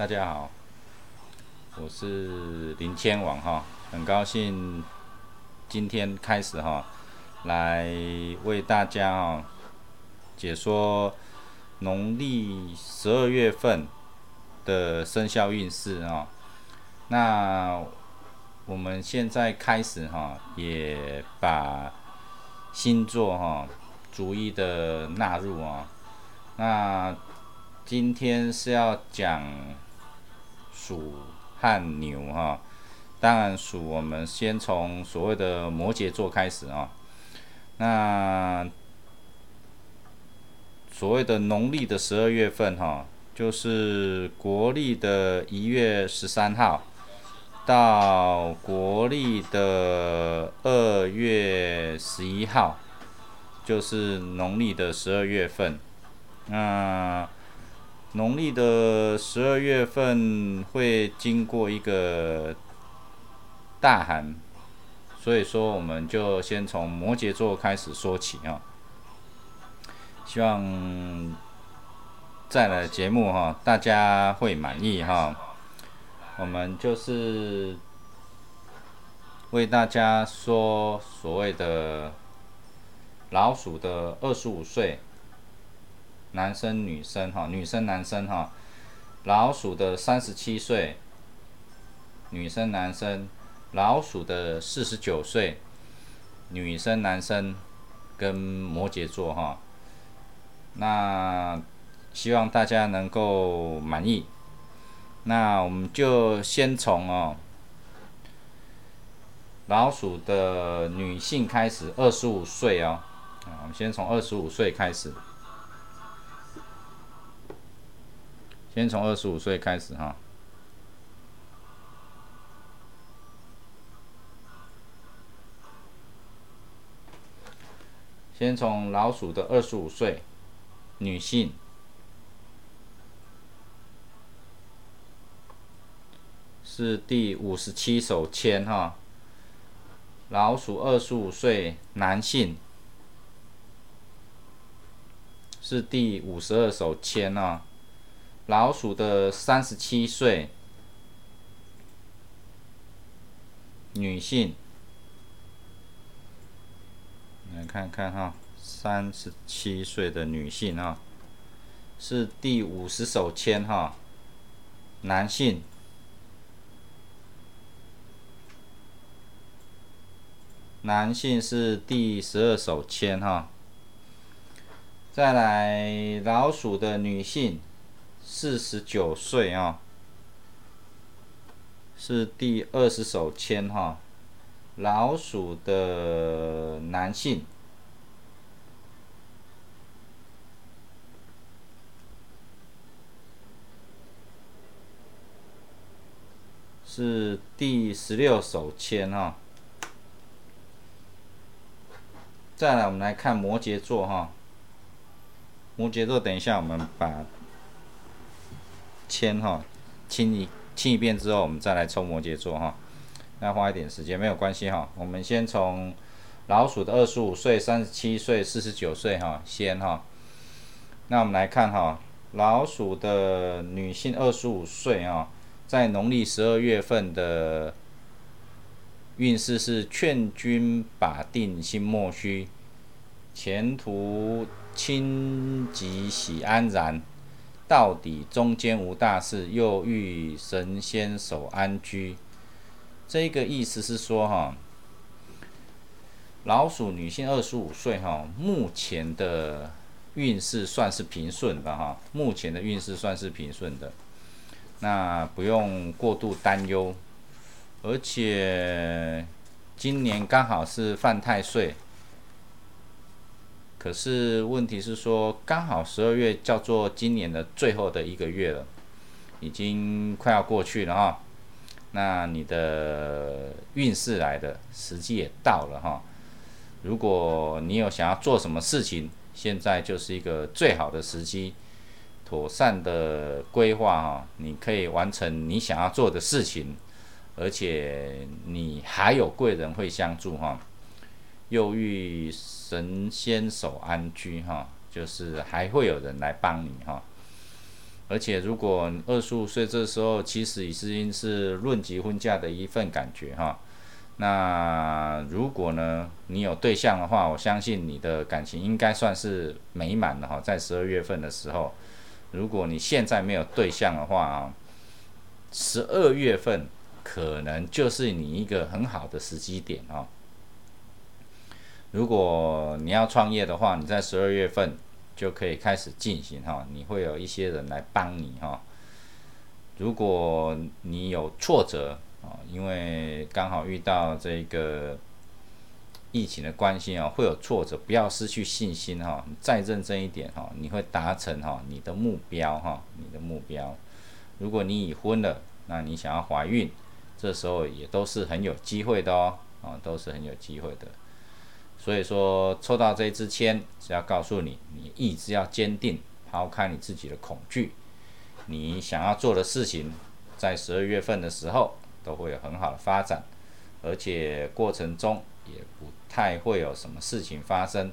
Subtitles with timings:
[0.00, 0.50] 大家好，
[1.76, 4.82] 我是林千王哈，很高兴
[5.68, 6.86] 今天开始哈，
[7.44, 7.84] 来
[8.44, 9.44] 为大家哈
[10.38, 11.14] 解说
[11.80, 13.86] 农历十二月份
[14.64, 16.26] 的生肖运势哈。
[17.08, 17.82] 那
[18.64, 21.92] 我们现在开始哈，也把
[22.72, 23.68] 星座哈
[24.10, 25.86] 逐一的纳入啊。
[26.56, 27.14] 那
[27.84, 29.42] 今天是要讲
[30.82, 31.12] 鼠
[31.60, 32.58] 和牛哈，
[33.20, 36.88] 当然鼠我们先从所谓的摩羯座开始啊。
[37.76, 38.66] 那
[40.90, 43.04] 所谓的农历的十二月份哈，
[43.34, 46.82] 就是国历的一月十三号
[47.66, 52.78] 到国历的二月十一号，
[53.66, 55.78] 就是农历的十二月份。
[56.46, 57.28] 那
[58.12, 62.52] 农历的十二月份会经过一个
[63.80, 64.34] 大寒，
[65.20, 68.60] 所以说我们就先从摩羯座开始说起啊。
[70.26, 71.36] 希望
[72.48, 75.36] 再来节目哈，大家会满意哈。
[76.36, 77.76] 我们就是
[79.50, 82.12] 为大家说所谓的
[83.30, 84.98] 老鼠的二十五岁。
[86.32, 88.52] 男生、女生哈，女生、男生哈，
[89.24, 90.96] 老鼠的三十七岁，
[92.30, 93.28] 女生、男生，
[93.72, 95.58] 老鼠的四十九岁，
[96.50, 97.56] 女生、男生，
[98.16, 99.58] 跟摩羯座哈，
[100.74, 101.60] 那
[102.12, 104.26] 希望大家能够满意。
[105.24, 107.36] 那我们就先从哦，
[109.66, 113.00] 老鼠的女性开始，二十五岁哦，
[113.46, 115.12] 啊，我们先从二十五岁开始。
[118.72, 120.14] 先从二十五岁开始哈，
[128.38, 130.22] 先从老鼠的二十五岁
[130.98, 131.52] 女性，
[136.62, 138.94] 是第五十七手签哈。
[140.28, 142.56] 老鼠二十五岁男性，
[145.60, 147.64] 是第五十二手签啊。
[148.50, 150.50] 老鼠的三十七岁
[153.92, 154.56] 女性，
[157.54, 160.98] 来看看哈，三十七岁的女性哈，
[161.96, 163.94] 是第五十手签哈，
[165.02, 165.62] 男性，
[170.82, 173.48] 男性是第十二手签哈，
[175.12, 177.60] 再来老鼠的女性。
[178.32, 179.80] 四十九岁啊，
[181.98, 183.98] 是第二十手签哈，
[184.76, 187.44] 老鼠的男性
[196.86, 199.34] 是第十六手签哈。
[202.56, 204.30] 再来，我们来看摩羯座哈，
[205.74, 207.24] 摩羯座，等一下我们把。
[209.10, 209.60] 签哈，
[210.08, 212.74] 清一清一遍之后，我们再来抽摩羯座哈。
[213.40, 214.88] 那花一点时间没有关系哈。
[214.94, 215.92] 我们先从
[216.46, 220.04] 老鼠的二十五岁、三十七岁、四十九岁哈，先哈。
[221.08, 221.98] 那我们来看哈，
[222.32, 225.28] 老鼠的女性二十五岁啊，
[225.66, 227.74] 在农历十二月份的
[229.16, 232.46] 运势是劝君把定心莫虚，
[233.34, 237.02] 前途清吉喜安然。
[237.70, 242.16] 到底中间无大事，又遇神仙守安居。
[243.06, 244.56] 这个意思是说，哈，
[246.42, 249.70] 老鼠女性二十五岁，哈，目前的
[250.14, 253.92] 运势算是平顺的，哈，目前的运势算是平顺的，
[254.80, 256.92] 那不用过度担忧。
[257.84, 259.24] 而且
[259.76, 261.76] 今年刚好是犯太岁。
[263.82, 268.66] 可是问题是说，刚好十二月叫做今年的最后的一个月了，
[269.40, 271.22] 已经快要过去了哈。
[271.92, 276.02] 那你的运势来的时机也到了哈。
[276.82, 281.54] 如果你有想要做什么事情，现在就是一个最好的时机，
[282.26, 286.76] 妥善的规划哈，你可以完成你想要做的事情，
[287.34, 290.60] 而且你还有贵人会相助哈。
[291.48, 292.30] 又遇
[292.70, 297.02] 神仙守安居哈，就是还会有人来帮你哈。
[298.06, 303.58] 而且如果二十五岁这时候，其实已经是论及婚嫁的一份感觉哈。
[304.18, 310.40] 那如果呢，你有对象的话，我相信你的感情应该算是美满的哈。
[310.40, 311.74] 在十二月份的时候，
[312.30, 314.54] 如果你现在没有对象的话啊，
[315.50, 316.68] 十二月份
[317.02, 320.06] 可能就是你一个很好的时机点哦。
[321.92, 324.76] 如果你要创业的话，你在十二月份
[325.16, 328.62] 就可以开始进行哈，你会有一些人来帮你哈。
[329.78, 334.96] 如果你有挫折，啊，因为刚好遇到这个
[336.12, 343.76] 疫情的关系啊，会有挫折，不要失去信心哈，再认真一点哈，你会达成哈你的目标哈，你的目标。
[344.38, 346.70] 如果你已婚了，那你想要怀孕，
[347.18, 350.86] 这时候也都是很有机会的哦，啊，都是很有机会的。
[351.80, 355.98] 所以说，抽到这支签是要告诉你，你意志要坚定，
[356.30, 357.72] 抛开你自己的恐惧，
[358.46, 359.92] 你想要做的事情，
[360.36, 361.74] 在十二月份的时候。
[362.02, 363.22] 都会有很好的发展，
[363.82, 367.92] 而且过程中也不太会有什么事情发生。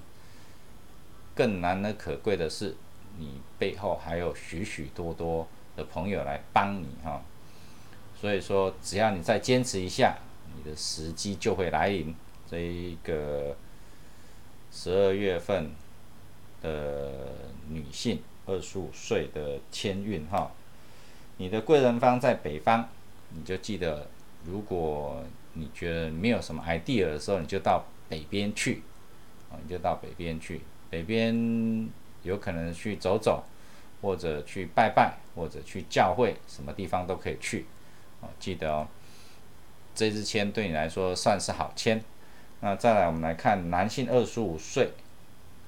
[1.36, 2.78] 更难能可贵的是，
[3.18, 5.46] 你背后还有许许多多
[5.76, 7.22] 的朋友来帮你哈。
[8.18, 10.16] 所以说，只要你再坚持一下，
[10.56, 12.16] 你的时机就会来临。
[12.50, 13.58] 这一个
[14.80, 15.72] 十二月份
[16.62, 17.12] 的
[17.68, 20.52] 女性，二十五岁的签运哈，
[21.38, 22.88] 你的贵人方在北方。
[23.32, 24.08] 你就记得，
[24.46, 28.84] 如果你觉得没有什么 idea 的时候，你就到北边去，
[29.50, 30.62] 啊，你就到北边去。
[30.92, 31.90] 北边
[32.22, 33.44] 有可能去走走，
[34.04, 37.66] 或者去拜拜，或者去教会，什么地方都可以去。
[38.22, 38.88] 哦，记得哦，
[39.96, 42.00] 这支签对你来说算是好签。
[42.60, 44.92] 那再来，我们来看男性二十五岁，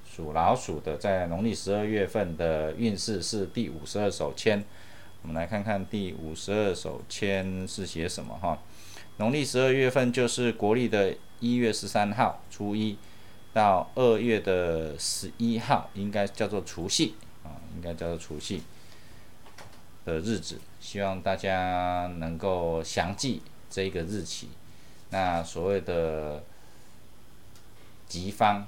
[0.04, 4.64] 属老鼠的，在农历十二月份的运势是第五十二手签。
[5.22, 8.58] 我们来看看第五十二手签是写什么哈？
[9.18, 12.96] 农历十二月份就是国历的一月十三号初一
[13.52, 17.14] 到二月的十一号，应该叫做除夕
[17.44, 18.62] 啊，应该叫做除夕
[20.04, 20.58] 的日子。
[20.80, 24.48] 希望大家能够详记这个日期。
[25.10, 26.42] 那所谓的
[28.10, 28.64] 吉方，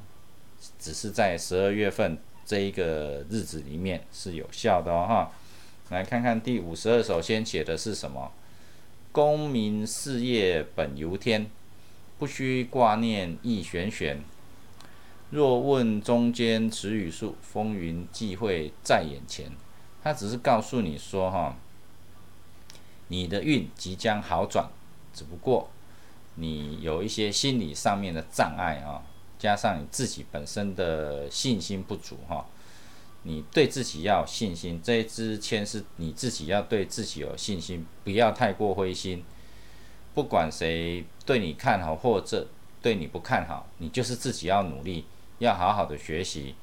[0.79, 2.17] 只是在十二月份
[2.47, 5.33] 这一个日子里面是有效的哦哈。
[5.91, 8.33] 来看看第五十二首，先写的是什么？
[9.11, 11.51] 功名事业本由天，
[12.19, 14.23] 不须挂念易玄玄。
[15.31, 19.51] 若问中间词语数，风云际会在眼前。
[20.03, 21.57] 他只是告诉你说，哈，
[23.09, 24.69] 你的运即将好转，
[25.13, 25.69] 只不过
[26.37, 29.03] 你有一些心理上面的障碍啊，
[29.43, 32.47] 加上你自己本身的信心不足，哈。
[33.25, 39.25] 你对自己要有信心，这一支签是你自己要对自己有信心，不要太过灰心。
[40.15, 42.47] 不管谁对你看好或者
[42.81, 45.07] 对你不看好，你就是自己要努力，
[45.41, 46.55] 要好好的学习，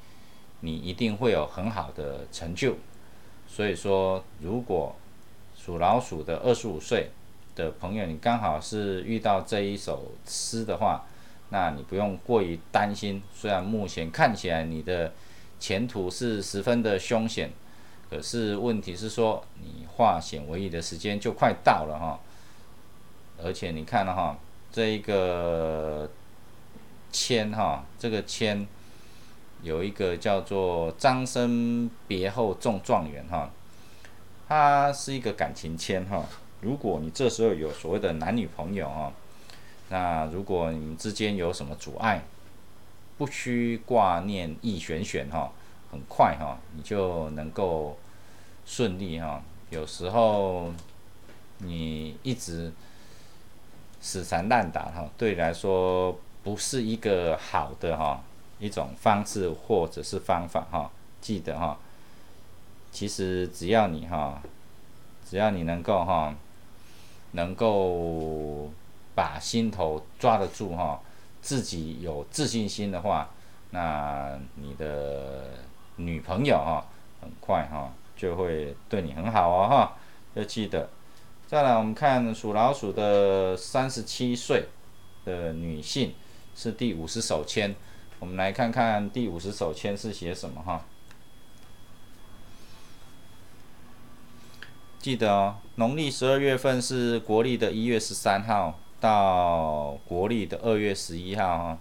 [0.60, 2.76] 你一定会有很好的成就。
[3.46, 4.96] 所以说，如果
[5.54, 7.10] 属老鼠的二十五岁
[7.54, 11.04] 的朋友，你刚好是遇到这一首诗的话，
[11.50, 13.22] 那你不用过于担心。
[13.34, 15.12] 虽然目前看起来你的
[15.58, 17.50] 前途是十分的凶险，
[18.08, 22.20] 可是问题是说你化险为夷的时间就快到了哈，
[23.42, 24.38] 而且你看了哈，
[24.72, 26.10] 这一个
[27.12, 28.66] 签哈，这个签
[29.62, 33.50] 有一个叫做张生别后中状元哈，
[34.48, 36.24] 它是一个感情签哈，
[36.60, 39.12] 如果你这时候有所谓的男女朋友哈，
[39.90, 42.22] 那如果你们之间有什么阻碍。
[43.18, 45.52] 不需挂念易玄玄哈，
[45.92, 47.98] 很快哈，你就能够
[48.64, 49.42] 顺利哈。
[49.68, 50.72] 有时候
[51.58, 52.72] 你一直
[54.00, 58.24] 死缠烂打哈，对你来说不是一个好的哈
[58.58, 60.90] 一种方式或者是方法哈。
[61.20, 61.78] 记得哈，
[62.90, 64.40] 其实只要你哈，
[65.28, 66.34] 只要你能够哈，
[67.32, 68.70] 能够
[69.14, 71.00] 把心头抓得住哈。
[71.42, 73.30] 自己有自信心的话，
[73.70, 75.54] 那你的
[75.96, 76.84] 女朋友哈，
[77.22, 79.96] 很快哈就会对你很好哦哈，
[80.34, 80.90] 要记得。
[81.46, 84.66] 再来，我们看属老鼠的三十七岁
[85.24, 86.12] 的女性
[86.54, 87.74] 是第五十手签，
[88.18, 90.84] 我们来看看第五十手签是写什么哈。
[94.98, 98.78] 记得哦，农历十二月份是国历的一月十三号。
[99.00, 101.78] 到国历的二月十一号哈，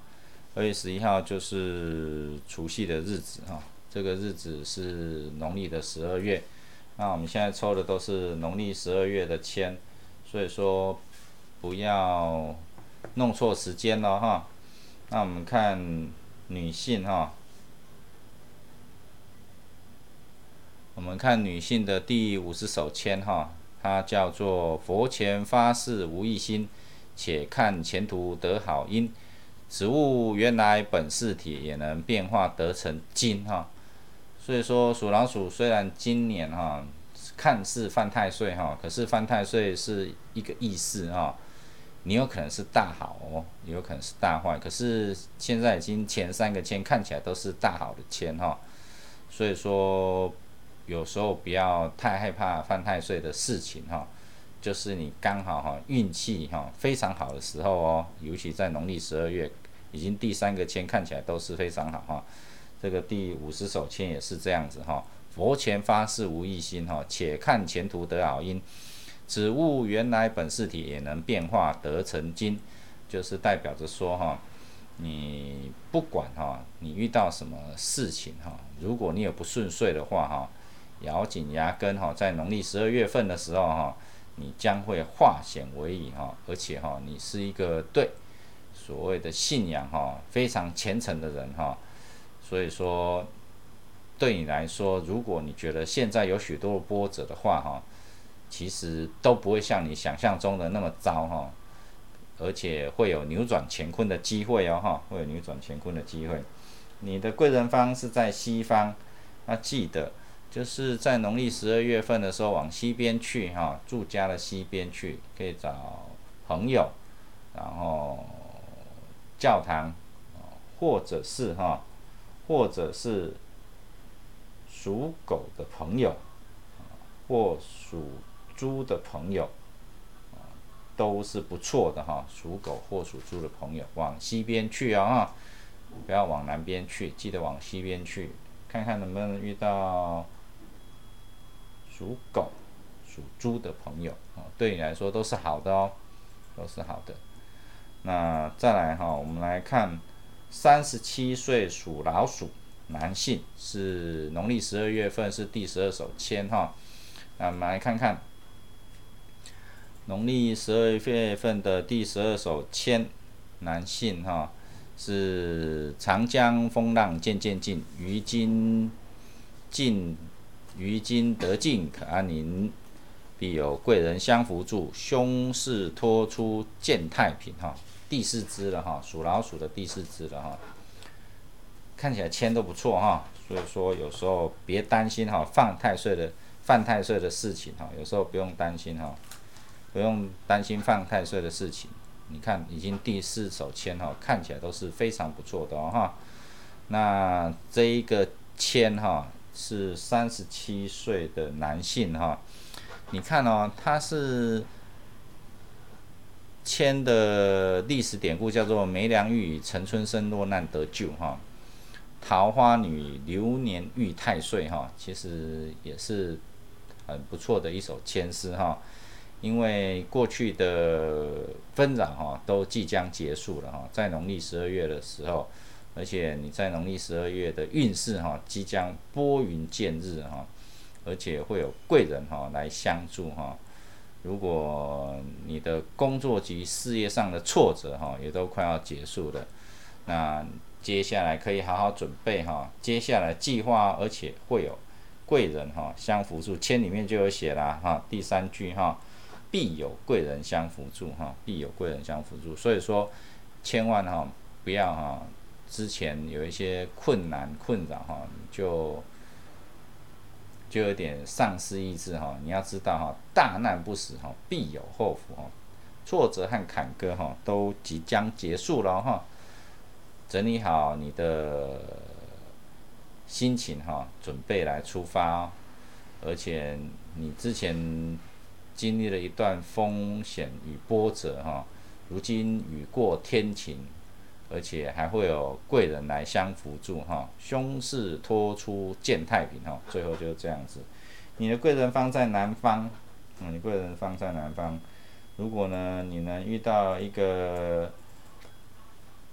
[0.56, 6.42] 二月十一号就是除夕的日子哈，这个日子是农历的十二月，
[6.96, 9.78] 那我们现在抽的都是农历十二月的签，
[10.26, 11.00] 所以说
[11.60, 12.56] 不要
[13.16, 14.48] 弄错时间了哈。
[15.10, 16.10] 那我们看
[16.48, 17.34] 女性哈，
[20.96, 26.70] 我们看女性的第五十手签哈，它叫做佛前发誓无一心，
[27.20, 29.12] 且看前途得好因。
[29.68, 33.70] 此物原来本是铁，也能变化得成金哈。
[34.40, 36.84] 所以说属老鼠虽然今年哈
[37.36, 41.36] 看似犯太岁哈，可是犯太岁是一个意思哈，
[42.04, 44.58] 你有可能是大好哦，也有可能是大坏。
[44.58, 48.58] 可是现在已经前三个签看起来都是大好的签哈，
[49.30, 50.34] 所以说
[50.88, 54.08] 有时候不要太害怕犯太岁的事情哈，
[54.62, 59.50] 就是你刚好哈运气哈非常好的时候哦，尤其在农历十二月，
[59.92, 62.24] 已经第三个签看起来都是非常好哈。
[62.82, 65.04] 这个第五十手签也是这样子哈，
[65.36, 68.62] 佛前发誓无异心哈，且看前途得好因。
[69.28, 72.60] 此物原来本是体，也能变化得成金，
[73.08, 74.40] 就是代表着说哈，
[74.98, 80.50] 你不管哈，你遇到什么事情哈，如果你有不顺遂的话哈，
[81.02, 83.98] 咬紧牙根哈，在农历十二月份的时候哈，
[84.40, 88.10] 你将会化险为夷哈，而且哈，你是一个对
[88.74, 91.78] 所谓的信仰哈非常虔诚的人哈。
[92.42, 93.26] 所以说，
[94.18, 97.84] 对你来说，如果你觉得现在有许多的波折的话，哈，
[98.50, 101.52] 其实都不会像你想象中的那么糟，哈，
[102.40, 106.42] 而且会有扭转乾坤的机会哦，哈，会有扭转乾坤的机会。
[107.02, 108.96] 你的贵人方是在西方，
[109.46, 110.12] 那记得
[110.52, 116.08] 就是在农历十二月份的时候往西边去，哈，住家的西边去，可以找
[116.48, 116.90] 朋友，
[117.56, 118.26] 然后
[119.38, 119.94] 教堂，
[120.80, 121.82] 或者是哈。
[122.48, 123.36] 或者是
[124.68, 126.16] 属狗的朋友，
[127.28, 128.14] 或属
[128.56, 129.48] 猪的朋友，
[130.98, 132.26] 都是不错的哈。
[132.28, 135.34] 属狗或属猪的朋友，往西边去啊哈，
[136.08, 138.32] 不要往南边去，记得往西边去，
[138.68, 140.26] 看看能不能遇到
[142.00, 142.50] 属狗、
[143.06, 145.92] 属猪的朋友啊，对你来说都是好的哦，
[146.56, 147.14] 都是好的。
[148.04, 150.00] 那再来哈，我们来看。
[150.52, 152.50] 三十七岁属老鼠
[152.88, 156.74] 男性，是农历十二月份是第十二手签哈。
[157.38, 158.20] 那我们来看看
[160.08, 163.08] 农历十二月份的第十二手签，
[163.60, 164.52] 男性哈
[164.98, 168.90] 是长江风浪渐渐近，于今
[169.70, 170.18] 尽
[170.80, 172.72] 于今得尽可安宁，
[173.38, 177.76] 必有贵人相扶助，凶事脱出见太平哈。
[178.10, 180.58] 第四只了哈，属老鼠的第四只了哈，
[181.96, 186.32] 看起来签都不错哈，所以说有时候别担心哈，犯太岁的
[186.64, 189.14] 犯太岁的事情哈，有时候不用担心哈，
[189.94, 191.90] 不用担心犯太岁的事情。
[192.30, 196.16] 你看已经第四手签哈，看起来都是非常不错的哈。
[196.88, 202.40] 那这一个签哈是三十七岁的男性哈，
[203.12, 204.64] 你看哦，他是。
[206.62, 211.40] 签的历史典故叫做“梅良玉陈春生落难得救”哈，
[212.22, 216.38] 桃花女流年遇太岁哈，其实也是
[217.08, 218.78] 很不错的一首签诗哈。
[219.42, 221.32] 因为过去的
[221.74, 225.50] 纷扰哈都即将结束了哈，在农历十二月的时候，
[226.00, 230.48] 而且你在农历十二月的运势哈即将拨云见日哈，
[231.04, 233.58] 而且会有贵人哈来相助哈。
[234.24, 239.46] 如果你的工作及事业上的挫折哈，也都快要结束了，
[240.06, 240.46] 那
[240.82, 244.80] 接下来可以好好准备哈，接下来计划，而且会有
[245.26, 248.98] 贵人哈相辅助，签里面就有写啦哈，第三句哈，
[249.52, 253.12] 必有贵人相辅助哈，必有贵人相辅助，所以说
[253.62, 254.26] 千万哈
[254.64, 255.22] 不要哈，
[255.70, 259.04] 之前有一些困难困扰哈，就。
[260.70, 265.50] 就有点丧失意志哈，你要知道哈，大难不死哈，必有后福哈，
[266.06, 269.26] 挫折和坎坷哈都即将结束了哈，
[270.28, 271.82] 整理好你的
[273.26, 275.52] 心情哈，准备来出发哦，
[276.24, 276.78] 而且
[277.16, 277.76] 你之前
[278.76, 281.66] 经历了一段风险与波折哈，
[282.10, 283.80] 如今雨过天晴。
[284.52, 290.82] 而且还会有贵人来相辅助哈，凶事脱出见太平哈，最后就是这样子。
[291.38, 292.90] 你的贵人方在南方，
[293.42, 294.80] 嗯，你贵人方在南方。
[295.38, 297.94] 如果呢，你能遇到一个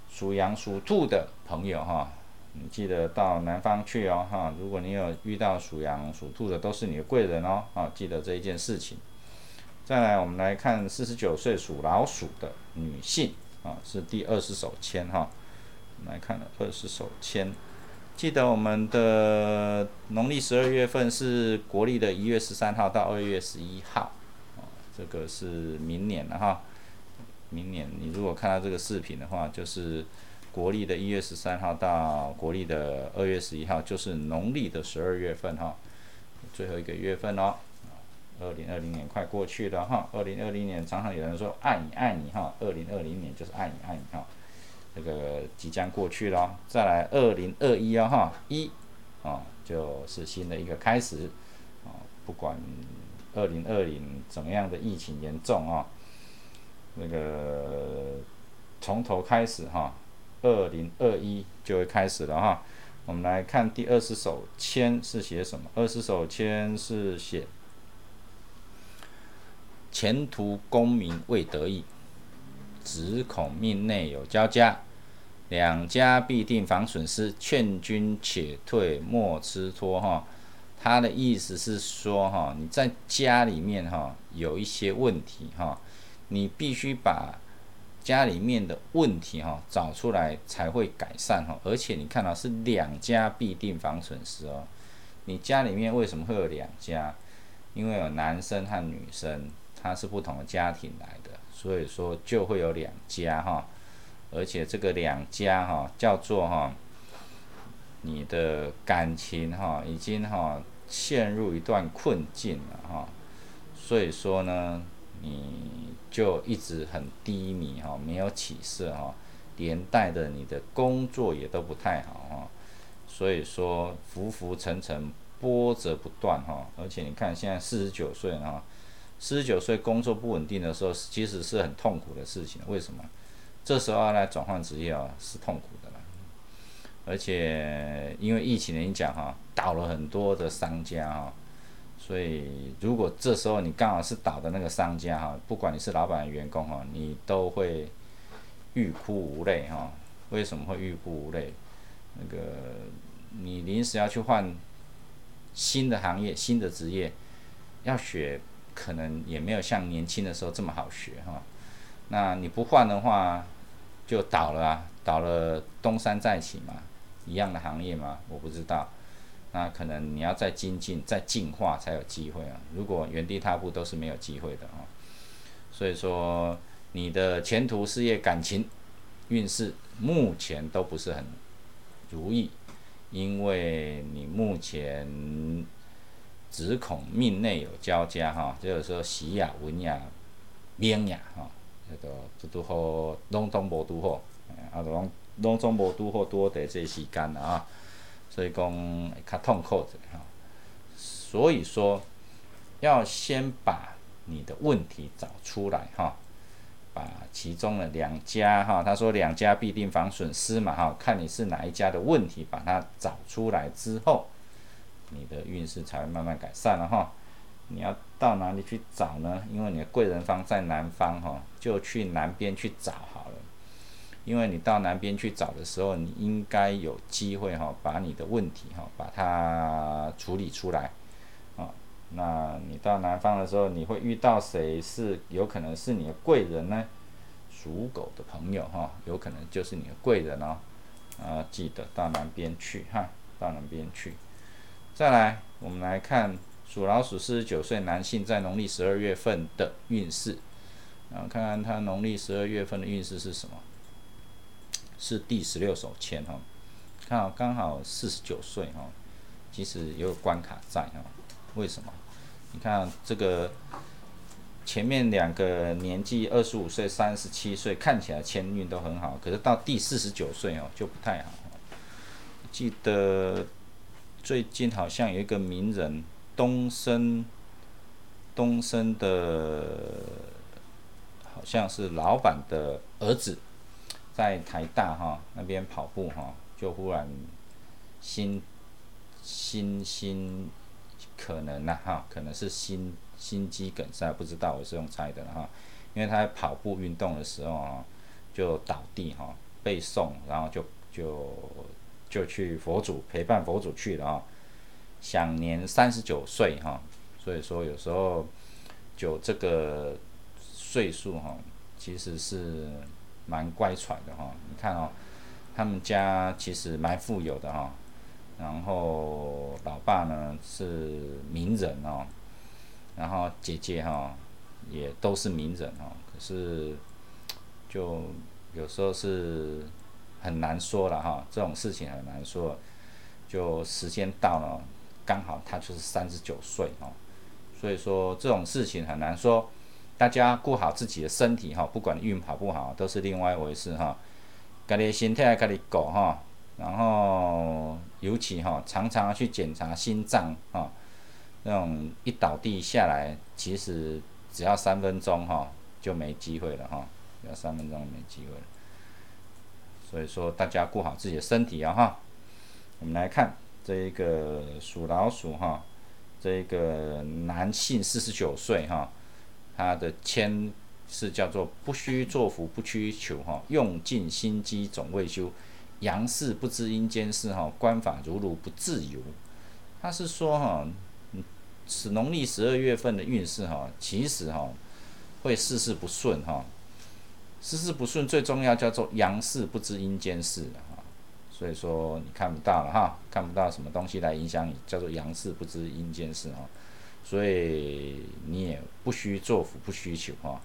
[0.09, 2.13] 属羊属兔的朋友哈，
[2.53, 4.55] 你记得到南方去哦，哈！
[4.59, 8.99] 如果你有遇到属羊、属兔的，都是你的贵人哦，啊，记得这一件事情。
[9.85, 13.35] 再来，我们来看四十九岁属老鼠的女性，
[13.67, 15.29] 啊，是第二十手签哈。
[16.07, 17.53] 来看了二十手签，
[18.17, 24.13] 记得我们的农历十二月份是国历的一月十三号到二月十一号，
[24.57, 24.63] 哦，
[24.97, 26.63] 这个是明年了哈。
[27.51, 30.05] 明年你如果看到这个视频的话，就是。
[30.53, 35.77] 国历的一月十三号到国历的二月十一号，就是农历的十二月份哈，
[36.55, 37.57] 最后一个月份哦。
[38.41, 44.27] 二零二零年快过去了哈，二零二零年常常有人说爱你爱你哈，二零二零年就是爱你爱你哈，
[44.95, 46.59] 这个即将过去了。
[46.67, 48.71] 再来二零二一啊哈，一
[49.23, 51.31] 啊就是新的一个开始
[51.85, 52.57] 啊，不管
[53.35, 55.87] 二零二零怎么样的疫情严重啊，
[56.95, 58.17] 那个
[58.81, 59.95] 从头开始哈。
[60.43, 62.63] 二零二一就会开始了哈，
[63.07, 65.69] 我们来看第二十首签是写什么？
[65.75, 67.45] 二十首签是写
[69.97, 71.83] 前途功名未得意，
[72.85, 74.79] 只恐命内有交加，
[75.49, 80.27] 两家必定防损失，劝君且退莫吃拖哈。
[80.79, 85.81] 他的意思是说哈，你在家里面哈有一些问题哈，
[86.29, 87.39] 你必须把。
[88.03, 91.59] 家里面的问题哈，找出来才会改善哈。
[91.65, 94.65] 而且你看到是两家必定防损失哦。
[95.25, 97.15] 你家里面为什么会有两家？
[97.73, 99.51] 因为有男生和女生，
[99.87, 103.67] 他是不同的家庭来的，所以说就会有两家哈。
[104.31, 106.73] 而且这个两家哈，叫做哈，
[108.03, 113.09] 你的感情哈，已经哈陷入一段困境了哈。
[113.75, 114.83] 所以说呢。
[115.23, 119.15] 你就一直很低迷哈，没有起色哈，
[119.57, 122.49] 连带的你的工作也都不太好哈，
[123.09, 128.63] 所以说浮浮沉沉，波折不断哈，而且你看现在四十九岁了哈，
[129.19, 132.61] 四十九岁工作不稳定的时候，其实是很痛苦的事情。
[132.67, 133.05] 为什么？
[133.65, 135.97] 这时候要来转换职业啊，是痛苦的啦。
[137.05, 141.33] 而且因为疫情的影响哈，倒了很多的商家哈。
[141.99, 147.89] 所以，如果这时候你刚好是倒的那个商家哈，不管你是老板、员工哈，你都会
[148.75, 149.91] 欲哭无泪哈。
[150.31, 151.53] 为什么会欲哭无泪？
[152.15, 152.43] 那个
[153.31, 154.55] 你临时要去换
[155.55, 157.11] 新的行业、新的职业，
[157.83, 158.41] 要学
[158.77, 161.43] 可能也没有像年轻的时候这么好学哈。
[162.11, 163.45] 那你不换的话，
[164.07, 166.75] 就倒了啊，倒了东山再起嘛，
[167.27, 168.89] 一样的行业嘛，我不知道。
[169.53, 172.61] 那可能你要再精进、再进化才有机会啊！
[172.75, 174.85] 如果原地踏步都是没有机会的啊。
[175.73, 176.59] 所以说，
[176.93, 178.69] 你的前途、事业、感情、
[179.29, 181.25] 运势目前都不是很
[182.11, 182.51] 如意，
[183.11, 185.07] 因为你目前
[186.51, 190.01] 只恐命内有交加哈，就是说喜呀、文呀、
[190.77, 191.49] 命呀哈，
[191.91, 194.21] 那个都都好，拢总无拄好，
[194.73, 197.67] 啊，拢拢总无拄好多的这时间了啊。
[198.29, 200.21] 所以讲较痛苦的哈，
[200.97, 202.03] 所以说
[202.81, 206.17] 要先把你的问题找出来哈，
[206.93, 214.27] 把其中的两家哈，他说两家必定防损失嘛哈，看你是哪一家的问题，把它找出来之后，
[215.11, 217.13] 你的运势才会慢慢改善了哈。
[217.69, 219.43] 你要到哪里去找呢？
[219.51, 223.35] 因为你的贵人方在南方哈，就去南边去找好了。
[224.25, 230.91] 因为你到南边去找的时候，你应该有机会哈，把你的问题哈，把它处理出来，
[231.57, 231.71] 啊，
[232.11, 236.85] 那你到南方的时候，你会遇到谁是有可能是你的贵人呢？
[237.51, 240.57] 属狗的朋友哈，有可能就是你的贵人哦，
[241.21, 244.15] 啊，记得到南边去哈，到南边去。
[244.97, 250.39] 再来，我们来看属老鼠四十九岁男性在农历十二月份的运势，
[251.13, 253.57] 然后看看他农历十二月份的运势是什么。
[254.99, 256.41] 是第十六手签哈，
[257.07, 258.89] 看好刚好四十九岁哈，
[259.53, 261.05] 其实有关卡在哈，
[261.57, 261.93] 为什么？
[262.53, 263.53] 你看这个
[264.65, 271.33] 前面两个年纪二十五岁、三十七岁，看起来签运都很好，可是到第四十九岁哦就不太好。
[272.51, 273.45] 记得
[274.27, 276.03] 最近好像有一个名人
[276.35, 277.25] 东升，
[278.35, 279.65] 东升的，
[281.33, 283.39] 好像是老板的儿子。
[284.13, 287.07] 在台大哈那边跑步哈，就忽然
[288.01, 288.43] 心
[289.23, 290.51] 心心
[291.17, 295.49] 可能呐哈，可能是心心肌梗塞，不知道我是用猜的哈，
[295.95, 297.85] 因为他在跑步运动的时候啊，
[298.35, 301.33] 就倒地哈，背送，然后就就
[302.17, 304.23] 就去佛祖陪伴佛祖去了啊，
[305.03, 306.81] 享年三十九岁哈。
[307.19, 308.27] 所以说有时候
[308.97, 309.95] 就这个
[310.41, 311.37] 岁数哈，
[311.77, 312.71] 其实是
[313.27, 314.33] 蛮乖巧的哈。
[314.49, 314.89] 你看哦，
[315.55, 317.71] 他们家其实蛮富有的哈，
[318.39, 322.07] 然后老爸呢是名人哦，
[322.97, 324.17] 然后姐姐哈
[324.71, 326.75] 也都是名人哦，可是
[327.69, 328.01] 就
[328.55, 329.67] 有时候是
[330.27, 332.59] 很难说了哈，这种事情很难说，
[333.29, 334.61] 就时间到了，
[335.05, 336.91] 刚好他就是三十九岁哦。
[337.59, 339.49] 所以说这种事情很难说，
[339.97, 343.97] 大家顾好自己的身体哈，不管运好不好都是另外一回事哈。
[344.67, 346.19] 家己身体要家己顾哈，
[346.59, 350.69] 然后尤其哈常常去检查心脏哈，
[351.45, 355.49] 那种一倒地下来，其实只要三分钟哈
[355.81, 356.85] 就没机会了哈，
[357.27, 358.47] 要三分钟没机会了。
[359.89, 361.99] 所以说大家顾好自己的身体啊哈。
[362.81, 365.65] 我们来看这一个属老鼠哈。
[366.19, 368.91] 这一个男性四十九岁哈，
[369.55, 370.51] 他的签
[370.89, 375.31] 是叫做不虚作福不屈求哈，用尽心机总未休，
[375.81, 378.99] 阳事不知阴间事哈，官法如如不自由。
[379.81, 380.67] 他是说哈，
[381.69, 384.49] 是农历十二月份的运势哈，其实哈
[385.23, 386.45] 会事事不顺哈，
[387.41, 390.77] 事事不顺最重要叫做阳事不知阴间事啊。
[391.31, 396.39] 所以说你看不到了哈，看不到什么东西来影响你，叫做阳事不知阴间事哈，
[397.05, 400.41] 所以你也不需做福不需求哈，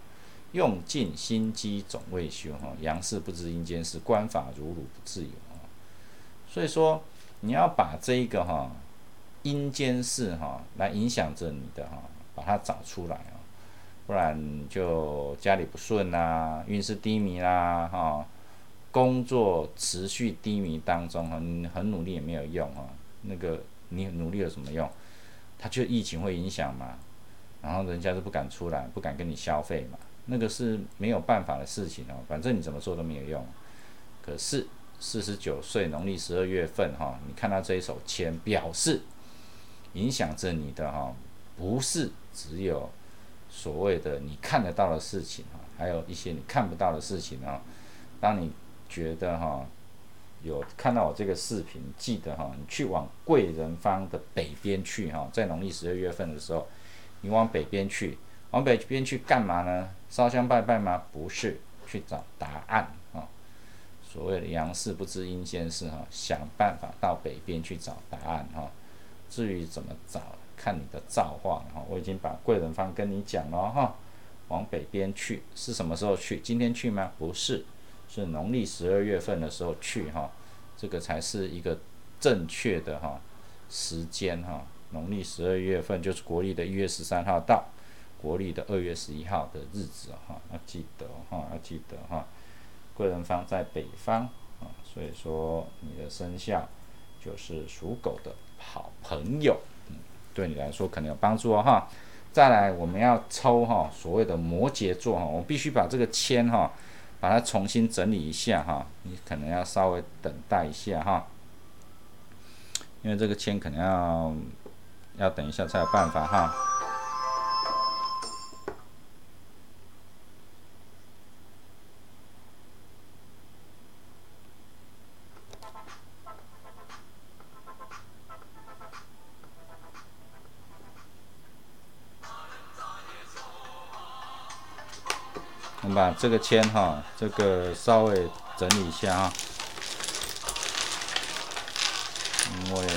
[0.51, 5.63] 用尽心机总未休哈，阳事不知阴间事，官法如如不自由啊。
[6.49, 7.01] 所以说
[7.39, 8.69] 你要把这一个哈
[9.43, 12.03] 阴间事哈来影响着你的哈，
[12.35, 13.15] 把它找出来，
[14.11, 14.37] 不然
[14.69, 18.25] 就家里不顺啦，运势低迷啦哈。
[18.91, 22.85] 工作持续低迷当中哈，你很努力也没有用哈。
[23.21, 24.89] 那个你努力有什么用？
[25.57, 26.97] 他就疫情会影响嘛，
[27.61, 29.97] 然后人家都不敢出来，不敢跟你消费嘛。
[30.25, 33.45] 那个是没有办法的事情哦，反正你怎么做都没有用。
[34.21, 34.67] 可是
[34.99, 39.03] 四十九岁农历十二月份哈，你看到这一手签，表示
[39.93, 41.15] 影响着你的哈，
[41.55, 42.89] 不是只有
[43.53, 47.61] 所谓的你看得到的事情啊，还有一些你看不到的事情啊。
[48.21, 48.51] 当你
[48.87, 49.65] 觉得哈，
[50.41, 56.65] 有看到我这个视频，记得哈，你去往贵人方的北边去哈，在农历十二月份的时候，
[57.21, 58.17] 你往北边去，
[58.51, 59.89] 往北边去干嘛呢？
[60.09, 61.03] 烧香拜拜吗？
[61.11, 63.27] 不是，去找答案啊。
[64.07, 68.69] 所谓的阳事不知阴间事哈，想办法到北边去找答案哈。
[69.29, 70.21] 至于怎么找，
[70.61, 71.81] 看你的造化哈。
[71.89, 73.95] 我已经把贵人方跟你讲了哈，
[74.49, 76.39] 往北边去是什么时候去？
[76.41, 77.11] 今天去吗？
[77.17, 77.65] 不是。
[78.13, 80.29] 是农历十二月份的时候去哈，
[80.75, 81.79] 这个才是一个
[82.19, 83.21] 正确的哈
[83.69, 84.67] 时间哈。
[84.89, 87.63] 农历十二月份就是国历的一月十三号到
[88.21, 92.27] 国历的二月十一号的日子哈，要记得哈，要记得哈。
[92.93, 94.23] 贵人方在北方
[94.59, 96.67] 啊，所以说你的生肖
[97.23, 99.57] 就是属狗的好朋友，
[100.33, 101.87] 对你来说可能有帮助哦哈。
[102.31, 106.71] 再来我们要抽哈，所谓的摩羯座哈，我必须把这个签哈。
[107.19, 111.27] 把它重新整理一下哈，你可能要稍微等待一下哈，
[113.03, 114.33] 因为这个签可能要
[115.17, 116.51] 要等一下才有办法哈。
[136.01, 139.33] 把这个签哈，这个稍微整理一下哈，
[142.65, 142.87] 因为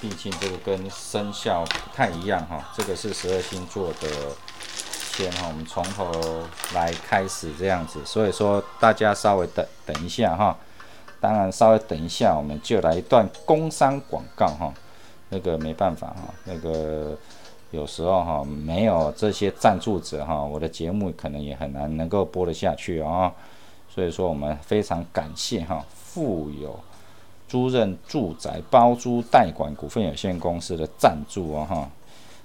[0.00, 4.08] 毕竟这个跟生肖不太一样哈，这个是十二星座的
[5.12, 6.12] 签哈，我们从头
[6.74, 10.56] 来开始这样子，所以说大家稍微等等一下哈，
[11.20, 14.72] 当然稍微等一下，我们就来一段工商广告哈，
[15.30, 17.18] 那个没办法哈，那个。
[17.72, 23.32] 有时候哈没有这些赞助者哈，我的节目可能也很难能够播得下去啊。
[23.88, 26.78] 所以说我们非常感谢哈富有
[27.48, 31.90] 租赁住宅包租代管股份有限公司的赞助啊哈。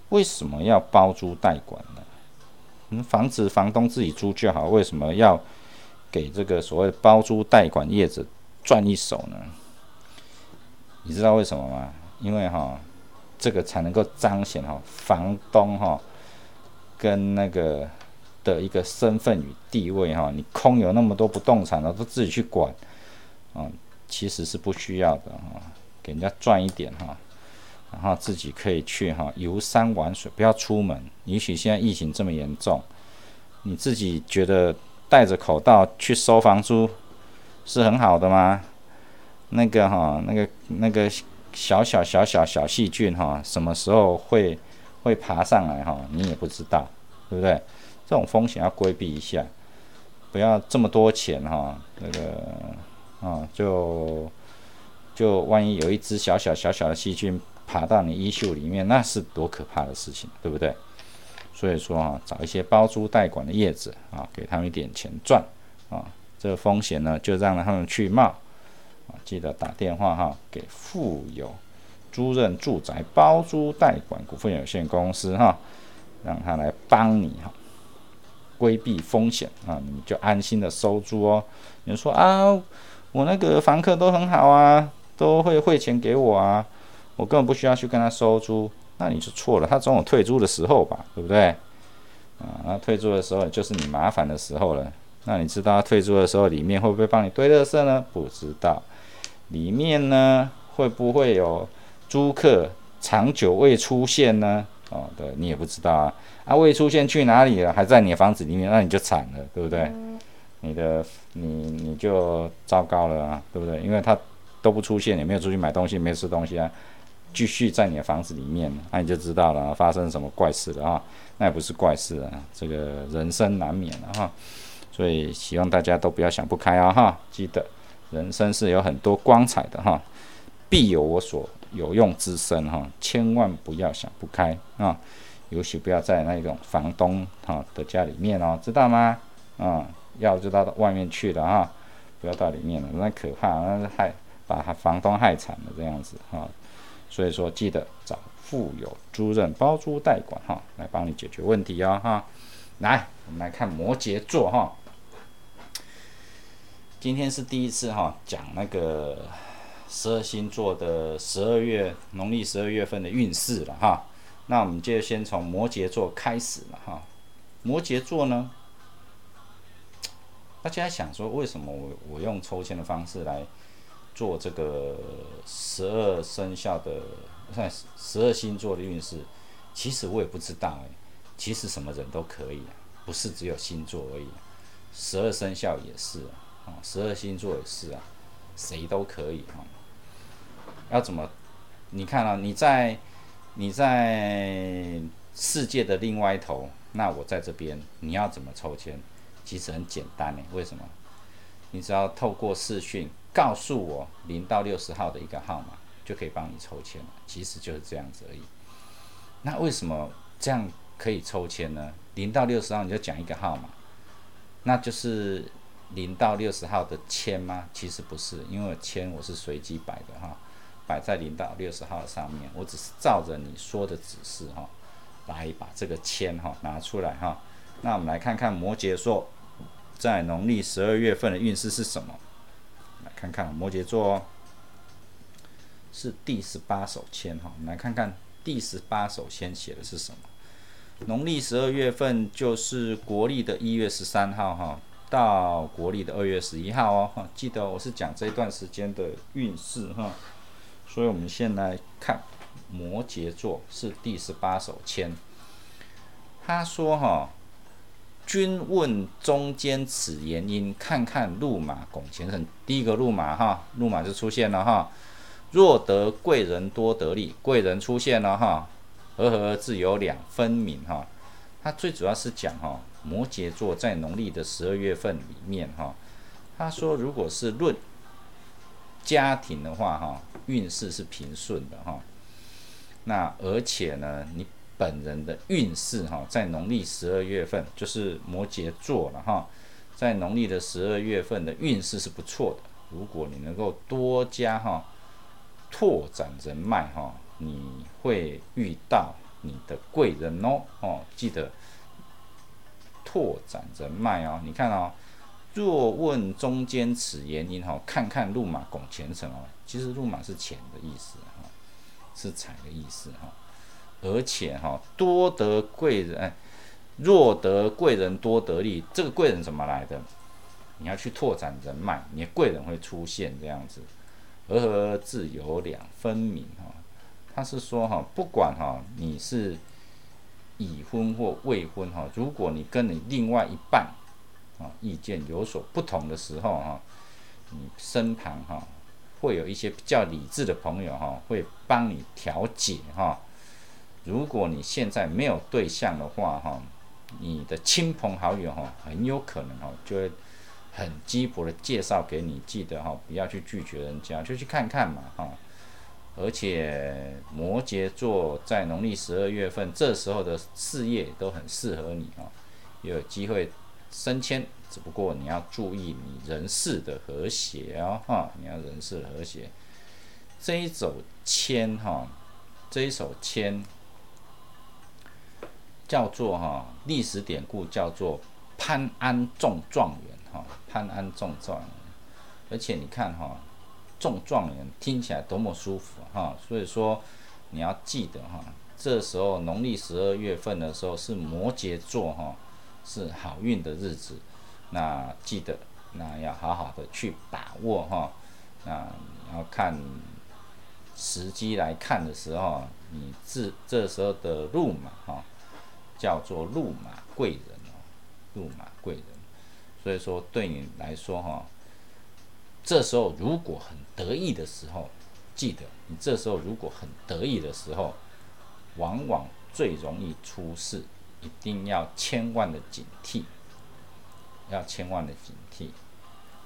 [0.10, 3.04] 为什么要包租代管呢？
[3.04, 5.38] 房子房东自己租就好，为什么要
[6.10, 8.26] 给这个所谓包租代管业者
[8.64, 9.36] 赚一手呢？
[11.04, 11.90] 你知道为什么吗？
[12.22, 12.80] 因为哈。
[13.38, 16.00] 这个才能够彰显哈房东哈
[16.98, 17.88] 跟那个
[18.44, 22.74] 的一个身份与地位哈，你空有那么多不动产了，都自己去管，
[23.54, 23.68] 啊，
[24.08, 25.62] 其实是不需要的哈，
[26.02, 27.16] 给人家赚一点哈，
[27.92, 31.02] 然后自己可以去哈游山玩水，不要出门。
[31.26, 32.82] 也许现在疫情这么严重，
[33.64, 34.74] 你自己觉得
[35.10, 36.90] 戴着口罩去收房租
[37.66, 38.62] 是很好的吗？
[39.50, 41.10] 那个哈，那个那个
[41.58, 44.58] 小小小小小细菌哈，什么时候会
[45.02, 46.00] 会爬上来哈？
[46.12, 46.88] 你也不知道，
[47.32, 47.60] 对不对？
[48.06, 49.44] 这种风险要规避一下，
[50.32, 54.32] 不要这么多钱哈，那个啊，就
[55.16, 60.72] 就万一有一只小小小小的细菌爬到你衣袖里面，那是多可怕的事情，对不对？
[61.56, 65.44] 所以说啊，找一些包租代管的叶子啊，给他们一点钱赚
[65.90, 66.06] 啊，
[66.38, 68.32] 这个风险呢，就让他们去冒
[69.26, 71.54] 记得打电话哈，给富有
[72.12, 75.58] 租赁住宅包租代管股份有限公司哈，
[76.24, 77.52] 让他来帮你哈。
[78.58, 81.44] 规避风险啊，你就安心的收租哦。
[81.84, 82.60] 你说啊，
[83.12, 86.66] 我那个房客都很好啊，都会汇钱给我啊，
[87.18, 88.68] 我根本不需要去跟他收租，
[88.98, 89.68] 那你就错了。
[89.68, 91.50] 他总有退租的时候吧，对不对？
[92.40, 94.92] 啊，那退租的时候就是你麻烦的时候了。
[95.26, 98.04] 那你知道退租的时候里面会不会帮你堆垃圾呢？
[98.12, 98.82] 不知道。
[99.50, 101.68] 里面呢会不会有
[102.10, 104.66] 租客长久未出现呢？
[104.90, 106.14] 哦，对你也不知道啊。
[106.46, 107.74] 啊，未出现去哪里了？
[107.74, 109.92] 还在你的房子里面，那你就惨了，对不对？
[110.62, 113.80] 你的你你就糟糕了啊，对不对？
[113.82, 114.18] 因为他
[114.62, 116.70] 都不出现，也没有出去买东西，没吃东西啊，
[117.34, 121.04] 继续在你的房子里面，那你就知道了发生什么怪事了啊？
[121.38, 124.32] 那也不是怪事啊，这个人生难免了哈。
[124.92, 127.64] 所以希望大家都不要想不开啊哈，记得
[128.12, 130.02] 人生是有很多光彩的哈，
[130.70, 134.98] 必有我所有用之身哈，千万不要想不开啊。
[135.50, 139.18] 尤其不要在那种房东哈的家里面哦，知道吗？
[139.58, 139.88] 啊，
[140.20, 141.72] 要就到外面去了哈，
[142.20, 144.12] 不要到里面了，那可怕，那是害
[144.46, 146.46] 把房东害惨了这样子哈。
[147.10, 152.26] 所以说，记得找富有租任包租代管哈，来帮你解决问题哦哈。
[152.80, 154.70] 来，我们来看摩羯座哈，
[157.00, 159.28] 今天是第一次哈讲那个
[159.88, 164.08] 十二星座的十二月农历十二月份的运势了哈。
[164.48, 167.04] 那我们就先从摩羯座开始了哈。
[167.62, 168.50] 摩羯座呢，
[170.64, 173.46] 大家想说为什么我我用抽签的方式来
[174.16, 174.98] 做这个
[175.46, 177.02] 十二生肖的
[177.54, 179.20] 算十二星座的运势？
[179.72, 180.90] 其实我也不知道哎。
[181.38, 182.64] 其实什么人都可以，
[183.06, 184.28] 不是只有星座而已，
[184.92, 186.22] 十二生肖也是，
[186.84, 188.00] 十二星座也是啊，
[188.56, 189.64] 谁都可以哈。
[190.92, 191.30] 要怎么？
[191.92, 192.98] 你看啊，你在。
[193.60, 195.02] 你在
[195.34, 198.94] 世界的另外一头，那我在这边，你要怎么抽签？
[199.44, 200.44] 其实很简单呢。
[200.54, 200.84] 为什么？
[201.72, 205.70] 你只要透过视讯告诉我零到六十号的一个号码，
[206.06, 207.08] 就可以帮你抽签了。
[207.26, 208.44] 其实就是这样子而已。
[209.42, 211.92] 那为什么这样可以抽签呢？
[212.14, 213.70] 零到六十号你就讲一个号码，
[214.62, 215.52] 那就是
[215.96, 217.70] 零到六十号的签吗？
[217.74, 220.38] 其实不是，因为签我是随机摆的哈。
[220.86, 224.70] 摆在零到六十号上面，我只是照着你说的指示哈，
[225.28, 227.42] 来把这个签哈拿出来哈。
[227.82, 229.28] 那我们来看看摩羯座
[229.98, 232.16] 在农历十二月份的运势是什么？
[233.04, 234.22] 来看看摩羯座哦，
[235.92, 237.52] 是第十八手签哈。
[237.54, 240.18] 我们来看看第十八手签写的是什么？
[241.08, 247.28] 农历十二月份就是国历的一月十三号哈，到国历的二月十一号哦。
[247.36, 250.12] 记得我是讲这段时间的运势哈。
[250.88, 252.24] 所以，我们先来看
[252.72, 255.12] 摩羯座是第十八手签。
[256.46, 257.30] 他说：“哈，
[258.26, 262.46] 君问中间此言因，看看路马拱前程。
[262.66, 264.90] 第一个路马哈，路马就出现了哈。
[265.52, 268.68] 若得贵人多得利，贵人出现了哈。
[269.18, 271.06] 和和自有两分明哈。
[271.68, 275.94] 他最主要是讲哈，摩羯座在农历的十二月份里面哈。
[276.58, 277.76] 他说，如果是论。
[279.04, 282.00] 家庭的话，哈，运势是平顺的，哈。
[283.04, 284.46] 那而且呢，你
[284.78, 289.48] 本人的运势，哈，在农历十二月份，就是摩羯座了，哈，
[289.96, 292.70] 在农历的十二月份的运势是不错的。
[292.92, 294.86] 如果你能够多加哈，
[295.70, 301.50] 拓展人脉，哈，你会遇到你的贵人哦，哦，记得
[303.18, 304.40] 拓展人脉哦。
[304.44, 304.92] 你看哦。
[305.54, 309.38] 若问中间此原因哈，看看路马拱前程哦。
[309.66, 311.50] 其实路马是钱的意思哈，
[312.14, 313.34] 是财的意思哈。
[314.04, 316.32] 而且哈，多得贵人，哎，
[316.98, 320.00] 若得贵人多得利，这个贵人怎么来的？
[320.78, 323.82] 你要去拓展人脉，你的贵人会出现这样子
[324.48, 326.72] 和合自有两分明哈。
[327.34, 329.58] 他是说哈，不管哈你是
[330.58, 333.88] 已婚或未婚哈，如果你跟你另外一半
[334.60, 336.80] 啊意见有所不同的时候哈，
[337.52, 338.66] 你身旁哈
[339.22, 343.20] 会有一些比较理智的朋友哈，会帮你调解哈。
[344.04, 346.62] 如果你现在没有对象的话哈，
[347.20, 350.12] 你的亲朋好友哈很有可能哈就会。
[350.74, 355.28] 很鸡婆的介绍给你，记得哈，不要去拒绝人家，就去看看嘛哈。
[356.20, 362.24] 而且摩羯座在农历十二月份这时候的事业都很适合你哈，
[362.82, 363.52] 有机会
[363.92, 369.50] 升迁，只不过你要注意你人事的和谐哦哈，你要人事和谐。
[370.42, 372.08] 这一手签哈，
[372.70, 373.64] 这一手签
[375.88, 378.20] 叫做哈，历史典故叫做
[378.58, 380.44] 潘安中状元哈。
[380.68, 381.68] 潘安中状元，
[382.50, 383.40] 而且你看哈，
[383.98, 387.00] 中状元听起来多么舒服啊哈，所以说
[387.52, 388.44] 你要记得哈，
[388.76, 392.36] 这时候农历十二月份的时候是摩羯座哈，
[392.84, 394.18] 是好运的日子，
[394.72, 395.60] 那记得
[395.94, 398.12] 那要好好的去把握哈，
[398.66, 398.88] 那
[399.30, 399.80] 你要看
[400.96, 405.24] 时机来看的时候，你这这时候的路马哈，
[406.00, 407.78] 叫做路马贵人哦，
[408.34, 409.04] 路马贵人。
[409.84, 411.46] 所以说，对你来说哈，
[412.64, 414.90] 这时候如果很得意的时候，
[415.38, 417.94] 记得你这时候如果很得意的时候，
[418.76, 420.84] 往往最容易出事，
[421.22, 423.24] 一定要千万的警惕，
[424.50, 425.70] 要千万的警惕。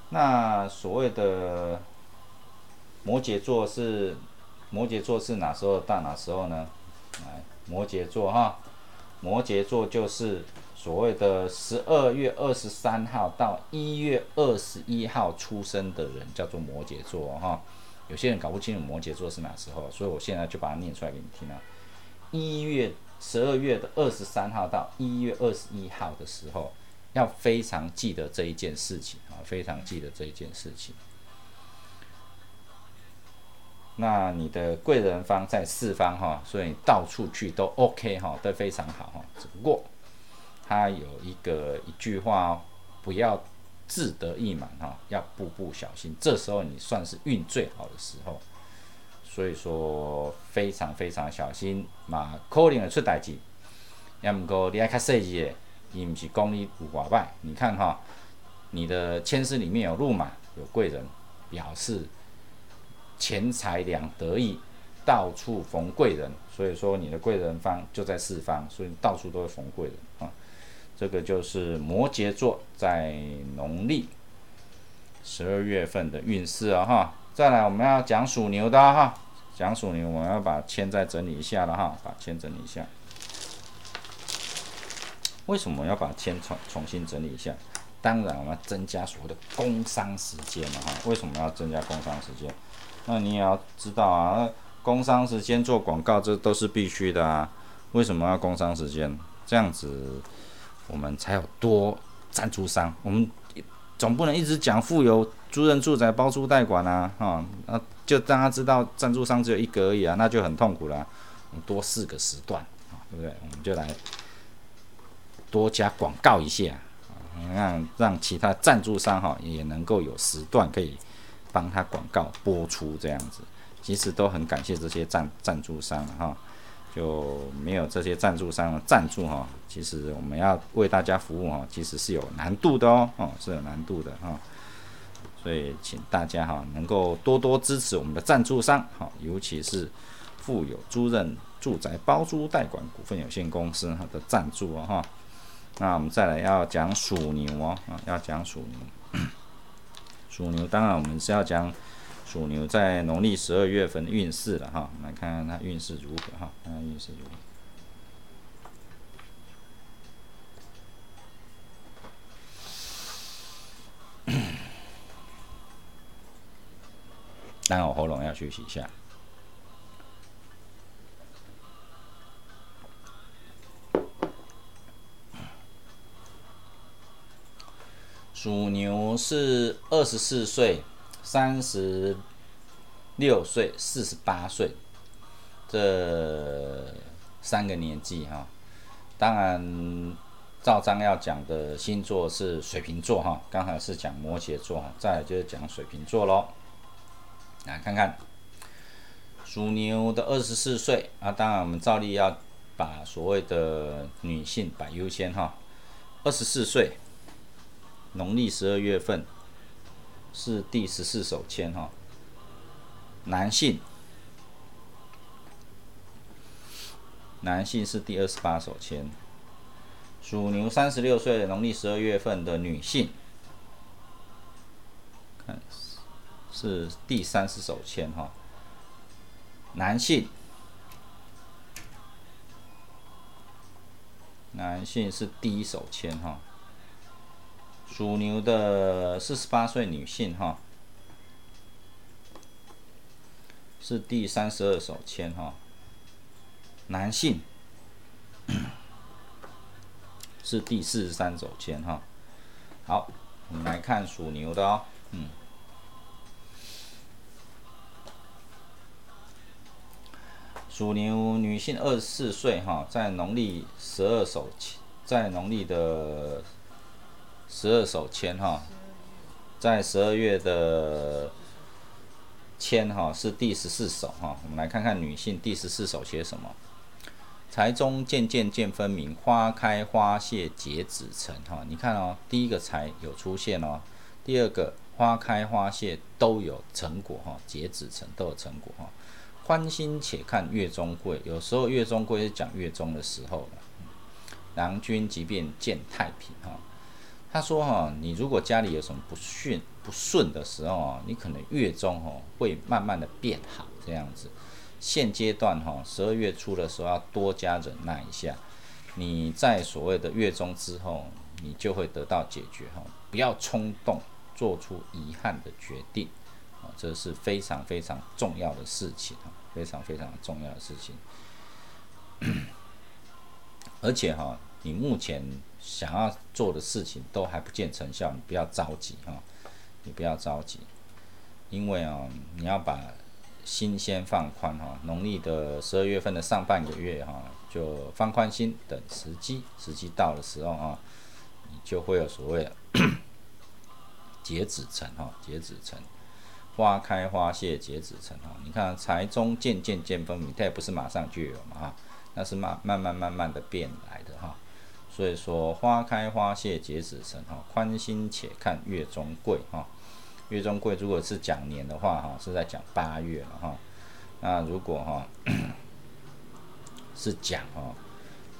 [0.09, 1.81] 那所谓的
[3.03, 4.15] 摩羯座是
[4.69, 6.67] 摩羯座是哪时候到哪时候呢？
[7.25, 8.59] 来，摩羯座哈，
[9.21, 10.43] 摩羯座就是。
[10.73, 17.61] 所谓的十二月二十三号到一月二十一号出生的人叫做摩羯座哈，
[18.11, 21.57] 有些人搞不清楚摩羯座是哪时候，所以我现在就把它念出来给你听啊。
[22.31, 26.73] 一月十二月的二十三号到一月二十一号的时候，
[27.13, 30.93] 要非常记得这一件事情啊，非常记得这一件事情。
[33.95, 39.83] 那你的贵人方在四方哈，所以你到处去都 OK 哈，都非常好哈，只不过。
[40.67, 42.61] 他有一个一句话，
[43.03, 43.41] 不要
[43.91, 46.15] 自得意满哈，要步步小心。
[46.17, 48.39] 这时候你算是运最好的时候，
[49.29, 53.35] 所以说非常非常小心嘛，可能会出代志。
[54.21, 55.53] 要唔过你爱较细致的，
[55.91, 57.33] 伊唔是讲你有寡败。
[57.41, 57.99] 你看哈，
[58.69, 61.05] 你的签诗里面有路马，有贵人，
[61.49, 62.07] 表示
[63.19, 64.57] 钱财两得意，
[65.05, 66.31] 到处逢贵人。
[66.55, 70.31] 所以说你的贵人方就在四方，所以到处都会逢贵人啊。
[71.01, 73.15] 这个就是摩羯座在
[73.55, 74.07] 农历
[75.23, 79.11] 十二月份的运势啊哈，再来我们要讲属牛的哈，
[79.57, 82.85] 讲属牛，我们要把签再整理一下了哈，把签整理一下。
[85.47, 87.51] 为什么要把签重重新整理一下？
[87.99, 90.93] 当然我们要增加所谓的工商时间了哈。
[91.07, 92.53] 为什么要增加工商时间？
[93.07, 94.47] 那你也要知道啊，
[94.83, 97.49] 工商时间做广告这都是必须的啊。
[97.93, 99.17] 为什么要工商时间？
[99.47, 100.21] 这样子。
[100.87, 101.97] 我们才有多
[102.31, 103.29] 赞助商，我们
[103.97, 111.05] 总不能一直讲富有租人住宅包租代管啊，哈，那就让他知道赞助商只有一个而已啊，那就很痛苦了。
[111.51, 113.33] 我们多四个时段，啊，对不对？
[113.41, 113.87] 我们就来
[115.49, 116.73] 多加广告一下，
[117.53, 120.97] 让让其他赞助商哈也能够有时段可以
[121.51, 123.41] 帮他广告播出这样子。
[123.81, 126.37] 其实都很感谢这些赞赞助商哈。
[126.93, 134.37] 就没有这些赞助商的赞助哈，其实我们要为大家服务哈，其实是有难度的哦，哦是有难度的哈，
[135.41, 139.89] 所以请大家哈能够多多支持我们的赞助商哈，尤其是
[140.37, 145.05] 富有租赁住宅包租代管股份有限公司哈的赞助哦哈，
[145.77, 149.21] 那我们再来要讲属牛哦，啊要讲属牛，
[150.29, 151.73] 属牛当然我们是要讲。
[152.31, 157.31] 属牛在农历十二月份运势了哈，来看看它运势如何哈，看看运势如何。
[167.67, 168.89] 但我喉咙要休息一下。
[178.33, 180.81] 属牛是二十四岁。
[181.31, 182.13] 三十
[183.15, 184.69] 六岁、四十八岁
[185.69, 186.93] 这
[187.41, 188.45] 三个年纪哈，
[189.17, 190.13] 当然
[190.61, 196.49] 照章要讲的星座是水瓶座哈，刚才是讲摩羯座哈，再来就是讲水瓶座喽。
[197.65, 198.17] 来看看
[199.45, 202.39] 属牛的二十四岁啊，当然我们照例要
[202.75, 205.55] 把所谓的女性摆优先哈。
[206.25, 206.97] 二十四岁，
[208.15, 209.25] 农历十二月份
[210.33, 211.89] 是第十四手签哈。
[213.25, 213.79] 男性，
[217.41, 219.09] 男性是第二十八手签。
[220.21, 223.09] 属牛三十六岁，农历十二月份的女性，
[225.45, 225.59] 看
[226.51, 228.31] 是第三十手签哈。
[229.73, 230.27] 男性，
[234.51, 236.39] 男性是第一手签哈。
[237.91, 240.57] 属牛的四十八岁女性哈，
[243.79, 245.53] 是第三十二手签哈。
[246.87, 247.41] 男性。
[250.43, 252.01] 是第四十三手签哈，
[252.85, 253.09] 好，
[253.49, 254.81] 我们来看属牛的哦，
[255.11, 255.29] 嗯，
[260.69, 264.49] 属牛女性二十四岁哈，在农历十二手，
[265.05, 266.43] 在农历的
[267.53, 268.63] 十二手签哈，
[269.59, 271.29] 在十二月的
[272.57, 276.55] 签哈是第十四手哈，我们来看看女性第十四手写什么。
[277.51, 281.35] 财中渐渐见分明，花开花谢结子成。
[281.49, 283.81] 哈，你看哦，第一个财有出现哦，
[284.23, 288.89] 第二个花开花谢都有成果哈，结子成都有成果哈。
[289.43, 293.61] 欢心且看月中贵，有时候月中贵是讲月中的时候了。
[294.55, 296.57] 郎君即便见太平哈，
[297.31, 304.29] 他说哈，你如果家里有什么不顺不顺的时候啊，你可能月中哦会慢慢的变好这样子。
[304.79, 308.35] 现阶段哈，十二月初的时候要多加忍耐一下。
[308.95, 311.05] 你在所谓的月中之后，
[311.41, 312.83] 你就会得到解决哈。
[313.09, 314.01] 不要冲动
[314.35, 316.09] 做出遗憾的决定
[316.61, 320.95] 啊，这是非常非常重要的事情哈，非常非常重要的事情。
[323.81, 325.23] 而且哈，你目前
[325.61, 329.13] 想要做的事情都还不见成效，你不要着急哈，
[329.83, 330.59] 你不要着急，
[331.49, 332.79] 因为啊，你要把。
[333.43, 340.77] 心先放宽哈，农历的十二月份的上半个月哈，就放宽心，等时机，时机到的时候啊，
[341.49, 342.55] 你就会有所谓的
[344.21, 345.77] 截止成哈，截止成，
[346.55, 348.29] 花开花谢结子成哈。
[348.45, 351.75] 你看财中渐渐渐分明，它也不是马上就有嘛哈，
[352.13, 354.35] 那是慢慢慢慢慢的变来的哈。
[355.01, 359.65] 所以说花开花谢结子成哈，宽心且看月中贵哈。
[360.29, 363.55] 月中贵，如果是讲年的话，哈，是在讲八月了哈。
[364.19, 365.07] 那如果哈
[366.95, 367.73] 是讲哈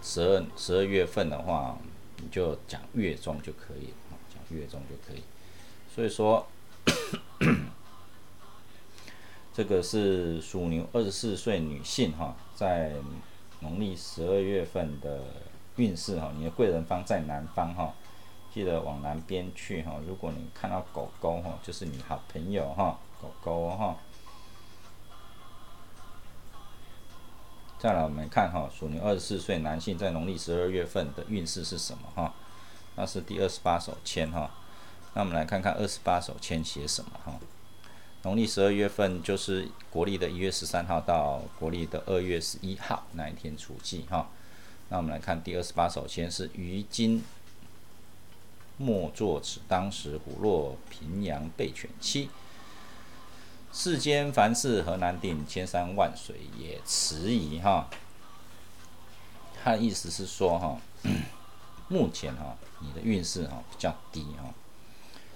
[0.04, 1.76] 十二十二月份的话，
[2.18, 5.24] 你就讲月中就可以了，讲月中就可以。
[5.96, 6.46] 所以说，
[9.52, 12.94] 这个是属牛二十四岁女性哈，在
[13.62, 15.24] 农历十二月份的
[15.78, 17.94] 运势哈，你的贵人方在南方哈。
[18.54, 23.96] 记得往南边去哈，如果你看到狗狗哈，就是你好朋友哈，狗狗哈。
[27.80, 32.34] 再来我们看哈，属牛二十四岁男性在农历十二月份的运势是什么哈？
[32.98, 34.52] 那是第二十八手签哈。
[35.14, 37.40] 那我们来看看二十八手签写什么哈？
[38.24, 44.30] 农历十二月份就是国历的一月十三号到国历的二月十一号那一天除夕哈。
[44.92, 47.24] 那我们来看第二十八首，先是于今。
[48.76, 52.30] 莫作此，当时虎落平阳被犬欺。
[53.72, 57.60] 世间凡事何难定，千山万水也迟疑。
[57.60, 57.88] 哈，
[59.64, 60.78] 他的意思是说，哈，
[61.88, 64.54] 目前哈你的运势哈比较低哈，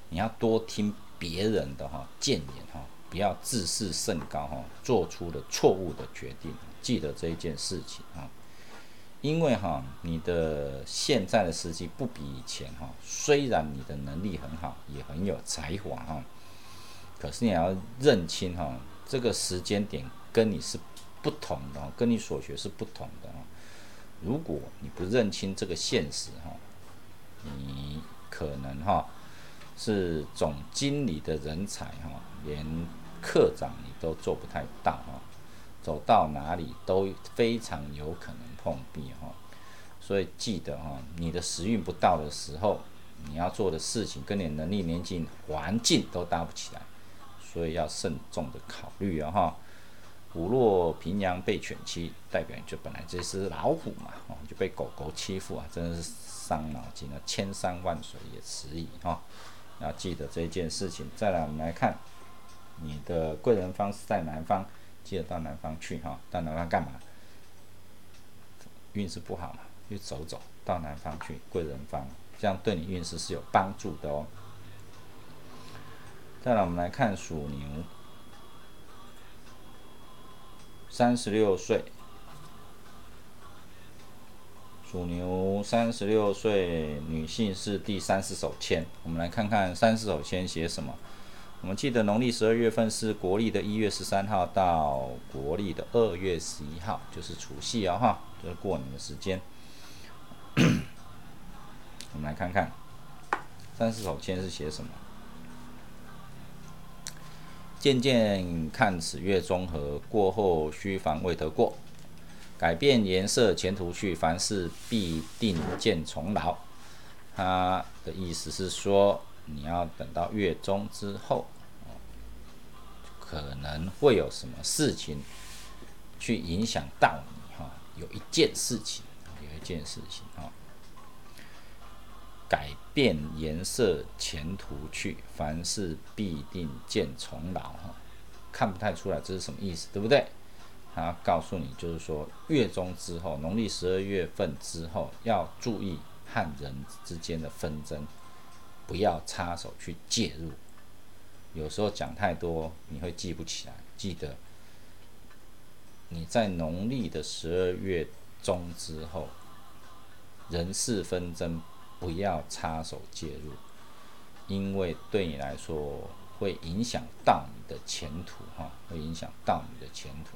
[0.09, 6.51] 你要多听别人的哈谏言哈，不要自视甚高哈，做出了错误的决定。
[6.81, 8.27] 记得这一件事情啊。
[9.25, 16.23] 因为哈，你的现在的时机不比以前哈，虽然你的能力很好，也很有才华哈，
[17.17, 20.77] 可是你要认清哈，这个时间点跟你是
[21.23, 23.39] 不同的，跟你所学是不同的哈。
[24.21, 26.51] 如果你不认清这个现实哈，
[27.57, 27.99] 你
[28.29, 29.07] 可能哈
[29.75, 32.63] 是总经理的人才哈，连
[33.23, 35.19] 科长你都做不太到哈。
[35.81, 39.29] 走到哪里都非常有可能碰壁哈，
[40.01, 42.79] 所以记得哈，你的时运不到的时候，
[43.29, 46.81] 你要做的事情跟你能力、年纪、环境都搭不起来，
[47.39, 49.55] 所以要慎重的考虑啊哈。
[50.33, 59.21] 虎落平阳被犬欺，代表就本来这是老虎嘛，哦就被狗狗欺负啊，真的是伤脑筋啊，千山万水也迟疑哈。
[59.79, 61.05] 要记得这件事情。
[61.15, 61.95] 再来，我们来看
[62.81, 64.65] 你的贵人方是在南方，
[65.05, 66.19] 记得到南方去哈。
[66.29, 66.89] 到南方干嘛？
[68.95, 72.07] 运势不好嘛，去走走，到南方去贵人方，
[72.39, 74.25] 这样对你运势是有帮助的哦。
[76.43, 77.67] 再来，我们来看属牛，
[80.89, 81.83] 三十六岁。
[84.89, 90.95] 属牛三十六岁女性是第三十手签，我们来看看三十手签写什么。
[91.65, 99.41] 我们记得农历十二月份是国历的一月十三号到国历的二月十一号，就是除夕啊哈，就是过年的时间。
[102.13, 102.71] 我们来看看
[103.75, 104.91] 三四手签是写什么。
[107.79, 111.75] 渐渐看此月中和，过后须防未得过。
[112.59, 116.55] 改变颜色，前途去，凡事必定见重劳。
[117.35, 121.47] 他的意思是说，你要等到月中之后，
[123.27, 125.21] 可能会有什么事情
[126.19, 127.71] 去影响到你哈。
[127.97, 129.03] 有一件事情，
[129.41, 130.51] 有一件事情哈，
[132.47, 137.95] 改变颜色，前途去，凡事必定见重劳哈。
[138.51, 140.27] 看不太出来这是什么意思，对不对？
[140.93, 145.99] 他告诉你，就是说月中之后，农历十二月份之后，要注意
[146.33, 148.07] 和人之间的纷争，
[148.87, 150.51] 不要插手去介入。
[151.55, 153.73] 有时候讲太多，你会记不起来。
[153.97, 154.35] 记得
[156.09, 158.05] 你在农历的十二月
[158.43, 159.29] 中之后，
[160.49, 161.61] 人事纷争
[161.99, 163.53] 不要插手介入，
[164.47, 170.31] 因为对你来说会影响到你的前途，哈，会影响到你的前途。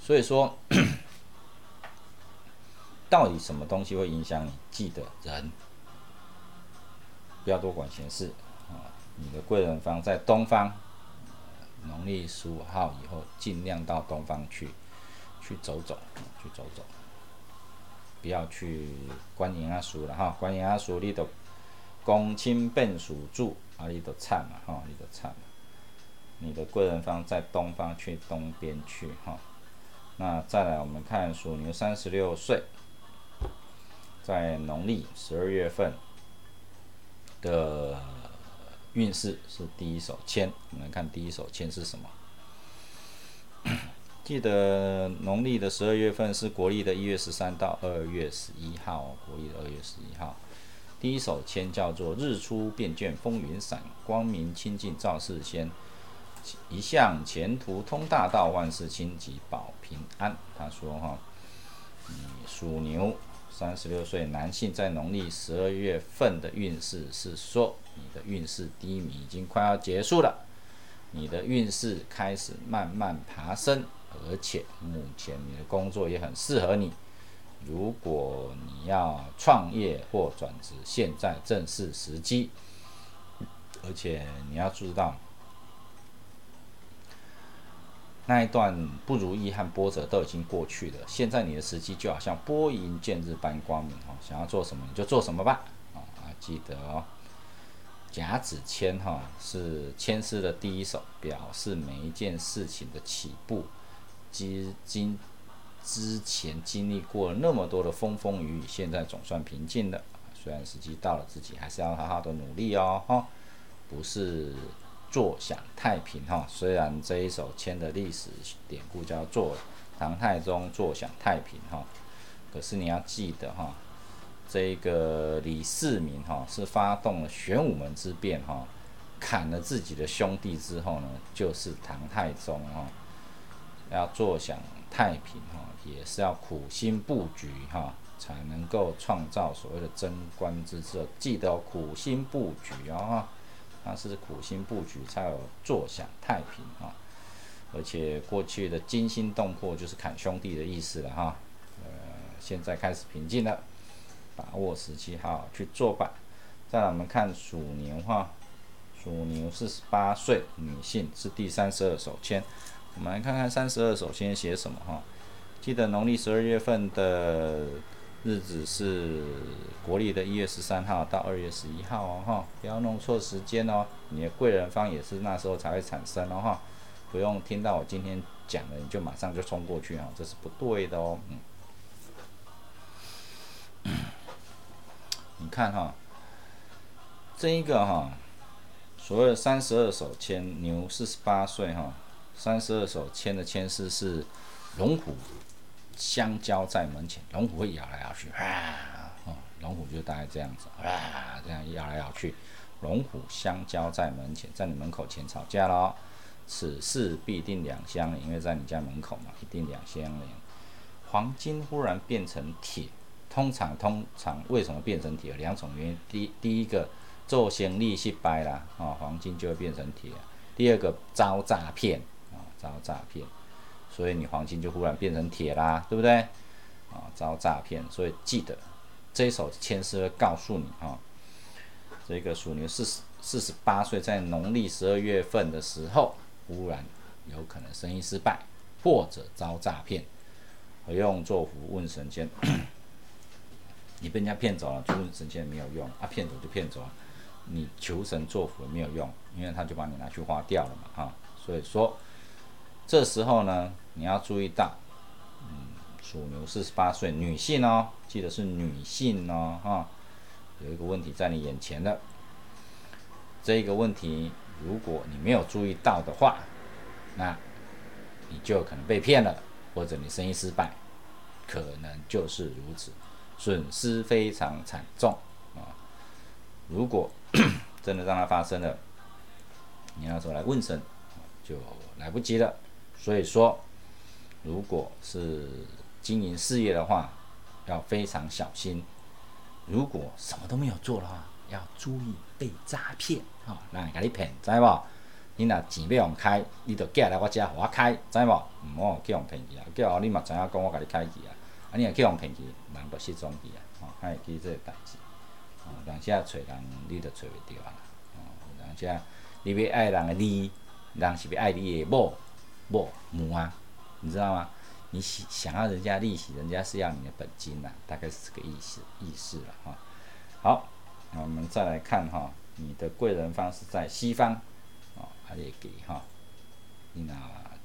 [0.00, 0.58] 所以说，
[3.08, 4.50] 到底什么东西会影响你？
[4.72, 5.52] 记得人，
[7.44, 8.32] 不要多管闲事！
[9.16, 10.72] 你的贵人方在东方，
[11.84, 14.68] 农历十五号以后，尽量到东方去，
[15.40, 15.98] 去走走，
[16.42, 16.82] 去走走，
[18.20, 18.88] 不要去
[19.36, 20.36] 观音阿叔了哈！
[20.40, 21.28] 观音阿叔，你都
[22.02, 24.82] 公亲变属住，啊，你都惨了哈！
[24.86, 25.36] 你都惨了。
[26.40, 29.38] 你的贵人方在东方，去东边去哈。
[30.16, 32.62] 那再来，我们看属牛三十六岁，
[34.22, 35.92] 在农历十二月份
[37.40, 38.00] 的
[38.94, 40.50] 运势是第一手签。
[40.70, 42.08] 我们来看第一手签是什么？
[44.24, 50.34] 记得农历的十二月份是国历的一月十三到二月十一号，国历的二月十一号。
[50.98, 55.70] 第一手签叫做“日出便见风云散，光明清净照世间”。
[56.70, 60.34] 一向前途通大道，万事清吉保平安。
[60.56, 61.18] 他说：“哈，
[62.08, 62.14] 你
[62.46, 63.14] 属牛，
[63.56, 70.44] 三十六岁男性，在农历十二月份的运势是说，你的运势低迷已经快要结束了，
[71.12, 76.92] 你的运势开始慢慢爬升，而且目前你的工作也很适合你。
[77.64, 82.50] 如果你要创业或转职，现在正是时机。
[83.84, 85.14] 而且你要知道。”
[88.26, 95.62] 那一段不如意和波折都已经过去了，现在你的时机就好像拨云见日般光明哈，想要做什么你就做什么吧
[95.94, 96.00] 啊！
[96.40, 97.04] 记得哦，
[98.10, 103.64] 甲子签哈是签诗的第一手，表示每一件事情的起步，
[104.32, 105.18] 经经
[105.84, 110.02] 之前经历过那么多的风风雨雨，现在总算平静了。
[110.42, 113.26] 虽然时机到了，自己还是要好好的努力哦哈，
[113.90, 114.54] 不是。
[115.14, 118.30] 坐享太平哈，虽然这一首签的历史
[118.66, 119.54] 典故叫做
[119.96, 121.84] 唐太宗坐享太平哈，
[122.52, 123.72] 可是你要记得哈，
[124.48, 128.66] 这个李世民哈是发动了玄武门之变哈，
[129.20, 132.84] 砍了自己的兄弟之后呢，就是唐太宗哈，
[133.92, 134.58] 要坐享
[134.90, 143.28] 太平哈，也是要苦心布局哈，才能够创造所谓的贞观之治，记得苦心布局啊。
[143.84, 146.96] 他是苦心布局，才有坐享太平啊！
[147.74, 151.36] 而且过去的惊心动魄就是砍兄弟的意思了哈。
[151.84, 151.90] 呃，
[152.40, 153.60] 现在开始平静了，
[154.34, 156.14] 把握时机，好去做吧。
[156.70, 158.30] 再来我们看属牛哈，
[159.02, 162.42] 属牛四十八岁女性是第三十二手签。
[162.96, 165.02] 我们来看看三十二手签写什么哈。
[165.60, 167.66] 记得农历十二月份的。
[168.24, 169.22] 日子是
[169.86, 173.86] 国历的一月十三号到二月十一号哦，哈，不要弄错时间哦。
[174.08, 176.62] 你的贵人方也是那时候才会产生哦，哈，
[177.12, 181.18] 不用听到我今天讲的你就马上就冲过去哦，这是不对的哦。
[183.84, 183.92] 嗯，
[185.36, 185.94] 你看哈，
[187.36, 188.10] 这一个哈，
[188.96, 191.92] 所谓的三十二手签，牛四十八岁哈，
[192.34, 194.24] 三十二手签的签诗是
[194.78, 195.14] 龙虎
[195.96, 202.34] 相交在门前，龙虎会咬来咬去，啊，哦，龙虎就大概这样子，啊，这样咬来咬去，
[202.80, 205.94] 龙虎相交在门前，在你门口前吵架喽，
[206.46, 210.28] 此事必定两相连，因为在你家门口嘛，一定两相连。
[211.10, 212.88] 黄金忽然变成铁，
[213.30, 215.30] 通常通常为什么变成铁？
[215.30, 216.88] 有两种原因，第第一个
[217.26, 220.10] 做生意失败啦，啊，黄金就会变成铁；
[220.56, 222.00] 第二个遭诈骗，
[222.32, 223.24] 啊，遭诈骗。
[223.94, 226.16] 所以你黄金就忽然变成铁啦，对不对？
[226.90, 228.58] 啊，遭诈骗，所以记得
[229.12, 230.98] 这一首签诗会告诉你啊，
[232.08, 236.16] 这个属牛四十四十八岁，在农历十二月份的时候，
[236.48, 236.84] 忽然
[237.28, 238.40] 有可能生意失败，
[238.82, 240.04] 或者遭诈骗。
[240.86, 242.28] 何用作福问神仙？
[244.00, 246.90] 你被人家骗走了，就问神仙没有用，啊，骗走就骗走了，
[247.46, 251.96] 你求神作福没有用，因为他就把你拿去花掉了嘛，哈，所以说。
[252.86, 254.74] 这时候呢，你要注意到，
[255.42, 255.68] 嗯，
[256.02, 259.88] 属牛四十八岁女性哦，记得是女性哦，哈，
[260.60, 262.00] 有一个问题在你眼前的，
[263.42, 264.30] 这个问题
[264.64, 266.38] 如果你没有注意到的话，
[267.16, 267.36] 那
[268.30, 269.42] 你就可能被骗了，
[269.74, 270.72] 或者你生意失败，
[271.46, 272.90] 可能就是如此，
[273.38, 275.16] 损失非常惨重
[275.54, 275.70] 啊。
[276.68, 277.10] 如果
[277.82, 278.76] 真的让它发生了，
[279.96, 280.80] 你要说来问神，
[281.44, 281.54] 就
[281.98, 282.52] 来不及了。
[282.96, 283.60] 所以说，
[284.44, 285.48] 如果是
[286.02, 287.10] 经营事业的话，
[287.66, 288.84] 要非常小心。
[289.66, 293.20] 如果什么都没有做的话，要注意被诈骗。
[293.46, 294.82] 哈，人给你骗，知无？
[295.36, 298.42] 你若钱要用开，你就寄来我遮，互我开，知无？
[298.76, 299.64] 毋好去用骗去啊！
[299.74, 301.32] 叫你嘛知影讲我甲你开去啊！
[301.70, 302.42] 啊，你若去用骗去，
[302.74, 303.58] 人就失踪去啊！
[303.80, 304.98] 吼，还会记即个代志。
[305.64, 306.46] 哦，人家找人，
[306.88, 307.72] 你就找袂着啊！
[308.16, 308.20] 哦，
[308.58, 309.00] 人家
[309.42, 310.50] 你要爱人的利，
[310.92, 312.12] 人是要爱你的某。
[312.70, 313.52] 不母啊，
[314.04, 314.50] 你知道吗？
[314.90, 319.76] 你想想要人家利息，人家是要你的本金呐，大概是这个意思意思了哈。
[320.40, 320.68] 好，
[321.10, 324.34] 那我们再来看哈，你的贵人方是在西方，
[324.94, 326.00] 哦，还得给哈。
[326.92, 327.14] 你那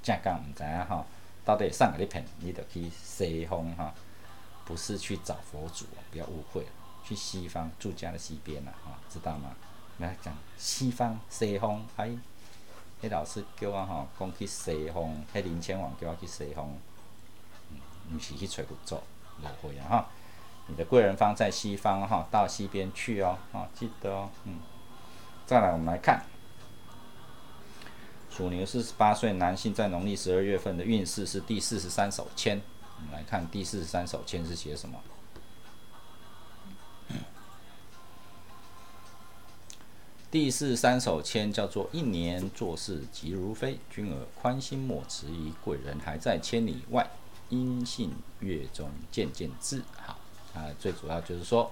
[0.01, 1.05] 正讲唔知啊哈，
[1.45, 3.93] 到底上个你骗，你就去西方哈，
[4.65, 6.65] 不是去找佛祖，不要误会，
[7.03, 9.55] 去西方住家的西边了哈，知道吗？
[9.99, 12.17] 来讲西方西方哎。
[13.01, 16.69] 迄老师叫我吼，讲去西方，迄林千王叫我去西方，
[17.71, 17.77] 嗯，
[18.15, 19.01] 毋是去找工作，
[19.41, 20.09] 误会啊哈。
[20.67, 24.59] 你的贵人方在西方哈，到西边去哦，好，记得哦，嗯。
[25.45, 26.23] 再来，我们来看，
[28.29, 32.61] 属牛四十八岁男性在农历十二月份的运势是第四十三手签。
[32.97, 34.99] 我们来看第四十三手签是写什么。
[40.31, 47.09] 第四三首签叫做“一年做事急如飞，君儿宽心莫迟疑，贵人还在千里外，
[47.49, 49.81] 音信月中渐渐至”。
[50.05, 50.19] 好，
[50.53, 51.71] 啊，最主要就是说，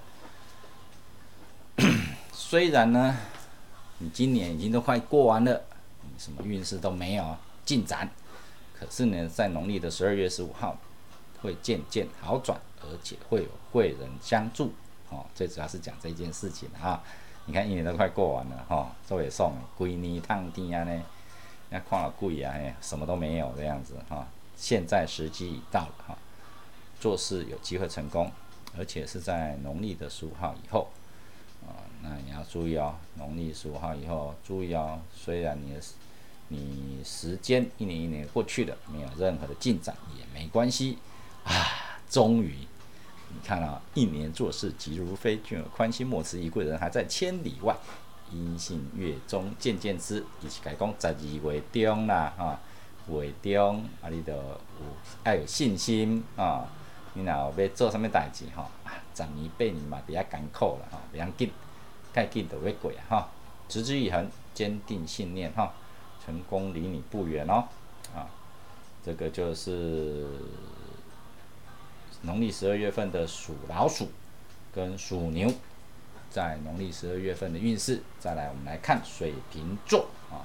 [2.33, 3.15] 虽然呢，
[3.99, 5.63] 你今年已经都快过完了，
[6.01, 8.09] 你什么运势都没有进展，
[8.73, 10.75] 可是呢，在农历的十二月十五号，
[11.43, 14.73] 会渐渐好转，而且会有贵人相助。
[15.11, 17.03] 哦，最主要是讲这件事情啊。
[17.47, 21.01] 你看一年都快过完了哈，做也送，归年烫天啊呢，
[21.69, 24.27] 那看了贵啊，嘿，什么都没有这样子哈。
[24.57, 26.17] 现在时机已到了哈，
[26.99, 28.29] 做事有机会成功，
[28.77, 30.89] 而且是在农历的十五号以后
[31.65, 31.87] 啊。
[32.03, 34.99] 那你要注意哦，农历十五号以后注意哦。
[35.15, 35.79] 虽然你的
[36.49, 40.97] 你时间一年一年过去了，没有任何的进展也没关系
[41.45, 42.67] 啊，终于。
[43.30, 46.39] 你看啊，一年做事急如飞，君儿宽心莫辞。
[46.39, 47.75] 一，贵人还在千里外。
[48.32, 51.13] 音信月中渐渐知，伊是讲十二
[51.53, 52.59] 月中啦，哈，
[53.09, 54.59] 月中啊，你着有
[55.25, 56.65] 要有信心啊。
[57.13, 58.65] 你若要做啥物代志吼，
[59.15, 61.51] 十年八年嘛比较艰苦啦，吼，袂要紧，
[62.13, 63.30] 该紧就要过，哈。
[63.67, 65.73] 持之以恒，坚定信念，哈，
[66.25, 67.65] 成功离你不远哦，
[68.15, 68.28] 啊，
[69.03, 70.28] 这个就是。
[72.28, 74.11] 农历十二月份的属老鼠
[74.75, 75.51] 跟属牛，
[76.30, 80.43] 在农历十二月份的运势，再来我们来看水瓶座啊。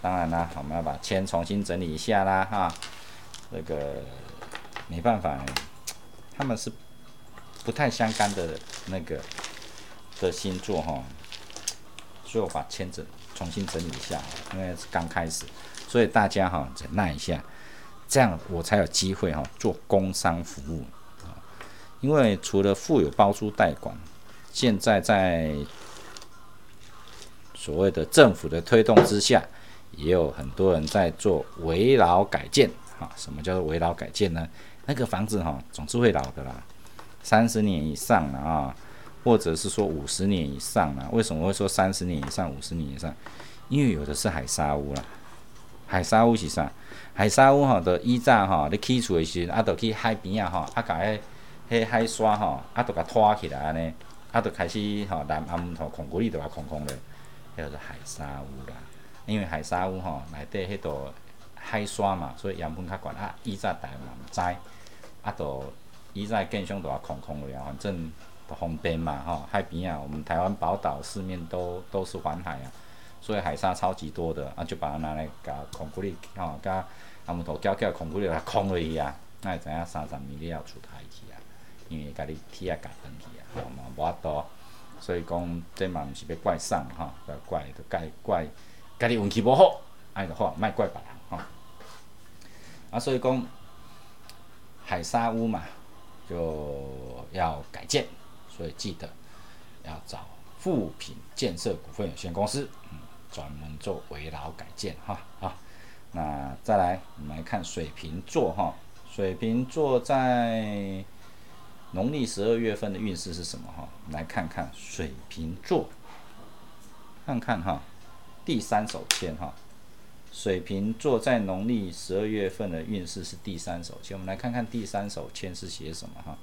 [0.00, 2.72] 当然啦，我们要把签重新整理一下啦哈。
[3.50, 4.02] 那个
[4.86, 5.44] 没办法，
[6.38, 6.70] 他们是
[7.64, 9.20] 不太相干的那个
[10.20, 11.02] 的星座哈，
[12.24, 13.04] 所以我把签整
[13.34, 14.20] 重新整理一下，
[14.54, 15.44] 因为是刚开始，
[15.88, 17.42] 所以大家哈忍耐一下，
[18.06, 20.84] 这样我才有机会哈做工商服务。
[22.00, 23.96] 因为除了富有包租代管，
[24.52, 25.54] 现在在
[27.54, 29.42] 所谓的政府的推动之下，
[29.96, 32.70] 也有很多人在做围老改建。
[32.98, 34.48] 哈，什么叫做围老改建呢？
[34.86, 36.62] 那个房子哈，总是会老的啦，
[37.22, 38.74] 三十年以上了啊，
[39.24, 41.08] 或者是说五十年以上了。
[41.12, 43.12] 为什么会说三十年以上、五十年以上？
[43.68, 45.02] 因为有的是海沙屋啦，
[45.86, 46.70] 海沙屋是啥？
[47.12, 51.18] 海沙屋哈，的以前吼，你起厝的时候，啊，就去海边啊哈，啊，甲迄
[51.68, 53.92] 迄海沙吼，啊，就甲拖起来安尼，
[54.32, 54.78] 啊，就开始
[55.10, 56.96] 吼，南安头空谷里就甲空空咧，
[57.56, 58.76] 迄叫做海沙屋啦。
[59.26, 61.08] 因为海沙屋吼，内底迄度
[61.56, 63.34] 海沙嘛，所以盐分较悬啊。
[63.42, 64.40] 以前大家嘛毋知，
[65.22, 65.64] 啊，就
[66.12, 68.12] 以前建商就甲空空了，反正
[68.46, 72.70] 都方便嘛吼，海边啊，我们台湾宝岛四面都都是环海啊。
[73.20, 76.86] 所以海沙超级多的，啊，就把它拿来甲空谷里吼，甲
[77.24, 79.12] 阿木头搅搅空谷里来空落去啊，
[79.42, 80.95] 那会知影三十米要出台，
[81.88, 84.44] 因为甲你铁啊夹断去啊，吼嘛无法度，
[85.00, 88.46] 所以讲这嘛毋是要怪上吼，要怪就怪怪
[88.98, 89.80] 家己运气无好，
[90.14, 91.38] 安尼就好，莫怪别人吼。
[92.90, 93.46] 啊，所以讲
[94.84, 95.62] 海沙屋嘛，
[96.28, 98.06] 就要改建，
[98.48, 99.08] 所以记得
[99.84, 100.26] 要找
[100.58, 102.68] 富品建设股份有限公司。
[103.32, 105.52] 专门做围绕改建哈好，
[106.12, 108.72] 那再来我们来看水瓶座哈，
[109.10, 111.04] 水瓶座在
[111.96, 113.88] 农历十二月份的运势是什么哈？
[114.10, 115.88] 来看看水瓶座，
[117.24, 117.80] 看看哈
[118.44, 119.54] 第三手签哈，
[120.30, 126.36] 水瓶座在农历十二月份的运势是第三手签，我们来看看第三手签是写什么哈？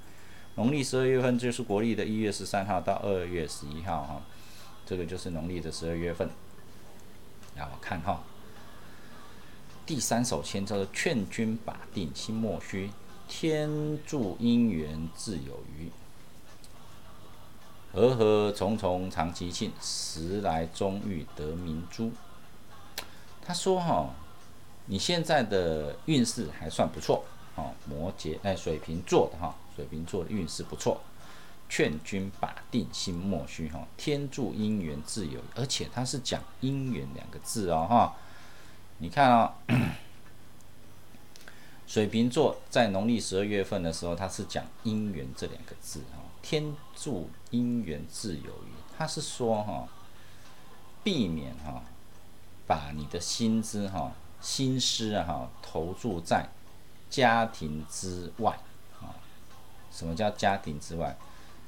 [0.56, 4.22] 农历十二月份就是国历的一月十三号到二月十一号哈，
[4.84, 6.28] 这个就是农历的十二月份。
[7.56, 8.24] 然后看哈，
[9.86, 12.90] 第三首签叫做“劝君把定心莫虚，
[13.28, 15.90] 天助姻缘自有余。
[17.92, 22.10] 和和重重长吉庆，时来终遇得明珠。”
[23.46, 24.10] 他说哈，
[24.86, 31.00] 你现在的运势还算不错哦，摩羯哎，水瓶座的哈，水瓶座的运势不错。
[31.66, 38.16] 劝君把定心莫虚哈，天助姻缘自有，而且他是讲姻缘两个字哦哈。
[38.98, 39.54] 你看啊，
[41.86, 49.86] 水瓶座在农历十二月份的时候，他是讲姻缘这两个字哈，天助姻缘自有余，他是说哈，
[51.02, 51.82] 避免哈，
[52.66, 56.48] 把你的心思哈、心思啊哈投注在
[57.10, 58.58] 家庭之外
[59.00, 59.14] 啊。
[59.92, 61.14] 什么叫家庭之外？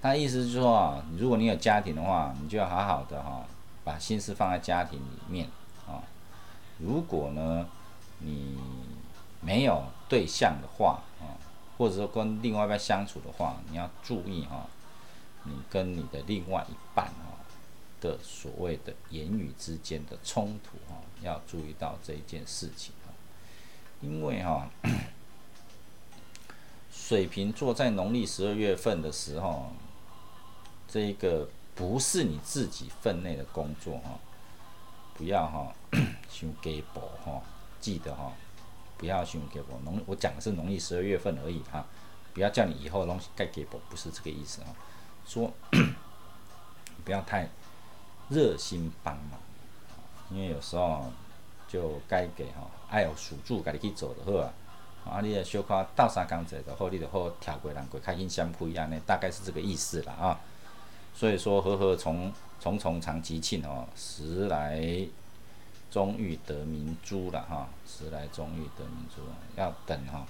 [0.00, 3.44] 他意思就是说啊，如果你有家庭的话，你就要好好的哈，
[3.84, 5.48] 把心思放在家庭里面
[5.86, 6.02] 啊。
[6.78, 7.66] 如果呢，
[8.20, 8.56] 你
[9.40, 11.38] 没有对象的话啊，
[11.78, 14.66] 或者说跟另外一半相处的话，你要注意哈，
[15.44, 17.38] 你跟你的另外一半哈
[18.00, 23.12] 的所谓的言语之间的冲突哈，要注意到这一件事情啊，
[24.00, 24.68] 因为哈。
[26.90, 29.70] 水瓶座在农历十二月份的时候，
[30.88, 34.18] 这个不是你自己分内的工作哈，
[35.14, 35.72] 不要哈，
[36.28, 37.40] 想给薄哈，
[37.80, 38.32] 记得哈，
[38.98, 39.78] 不要想给我。
[39.84, 41.84] 农我讲的是农历十二月份而已哈，
[42.34, 44.68] 不要叫你以后东西该给我，不是这个意思啊。
[45.26, 45.52] 说
[47.04, 47.48] 不要太
[48.28, 49.40] 热心帮忙，
[50.30, 51.10] 因为有时候
[51.68, 54.52] 就该给哈，爱有属住该你去走的好啊。
[55.04, 60.40] 啊，你也小可倒三工者的好，你就好跳过人过，开心相扑一样呢，大概是这个意思啦啊。
[61.14, 64.82] 所以说，和和从重重长吉庆哦，时来
[65.90, 70.26] 终于得明珠了哈，时来终于得明珠了，要等哈，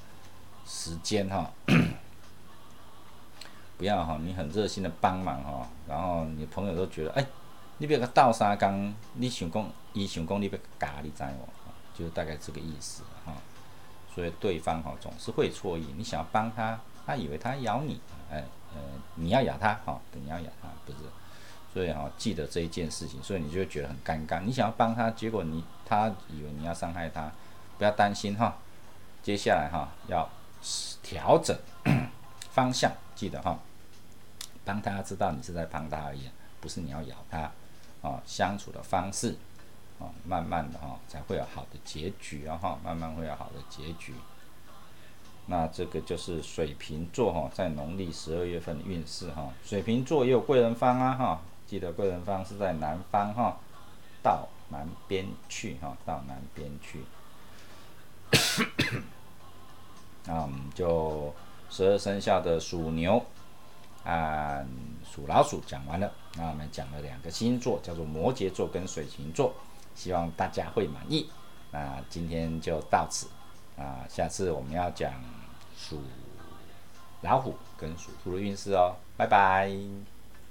[0.67, 1.51] 时间哈，
[3.79, 7.27] 不要哈，你很热心的帮忙哈，然后你朋友都觉得，哎，
[7.79, 11.49] 你别个倒三缸，你想讲，伊想讲你别假，你知无？
[11.99, 13.33] 就大概这个意思哈。
[14.15, 18.01] 所以对方哈总是会错意，你想要帮他，他以为他咬你，
[18.31, 18.45] 哎，
[18.75, 18.81] 呃，
[19.15, 20.99] 你要咬他，哈，你要咬他，不是，
[21.77, 24.41] 所以哈记得这一件事情，所以你就觉得很尴尬。
[24.41, 27.31] 你想要帮他，结果你他以为你要伤害他，
[27.77, 28.57] 不要担心哈。
[29.23, 30.27] 接下来哈要
[31.03, 31.55] 调整
[32.51, 33.59] 方向，记得哈，
[34.65, 36.31] 帮他知道你是在帮他而已，
[36.63, 37.53] 不是你要咬他，
[38.01, 39.37] 啊，相处的方式。
[39.99, 44.15] 哦，慢慢的哈，才会有好的结局啊哈，慢慢会有好的结局。
[45.45, 49.53] 那这个就是水瓶座哈，在农历十二月份运势哈。
[49.63, 53.57] 水瓶座也有贵人方啊哈，记得贵人方是在南方哈，
[54.23, 57.05] 到南边去哈，到南边去。
[60.25, 61.33] 那我们就
[61.71, 63.25] 十二生肖的属牛
[64.05, 64.65] 啊，
[65.05, 69.55] 属老鼠讲完了，那我们讲了两个星座，叫做摩羯座跟水瓶座，
[69.95, 71.31] 希望大家会满意。
[71.73, 73.29] 那今天就到此，
[73.77, 75.13] 啊，下次我们要讲
[75.77, 76.01] 属
[77.23, 79.71] 老虎跟属兔的运势哦，拜拜。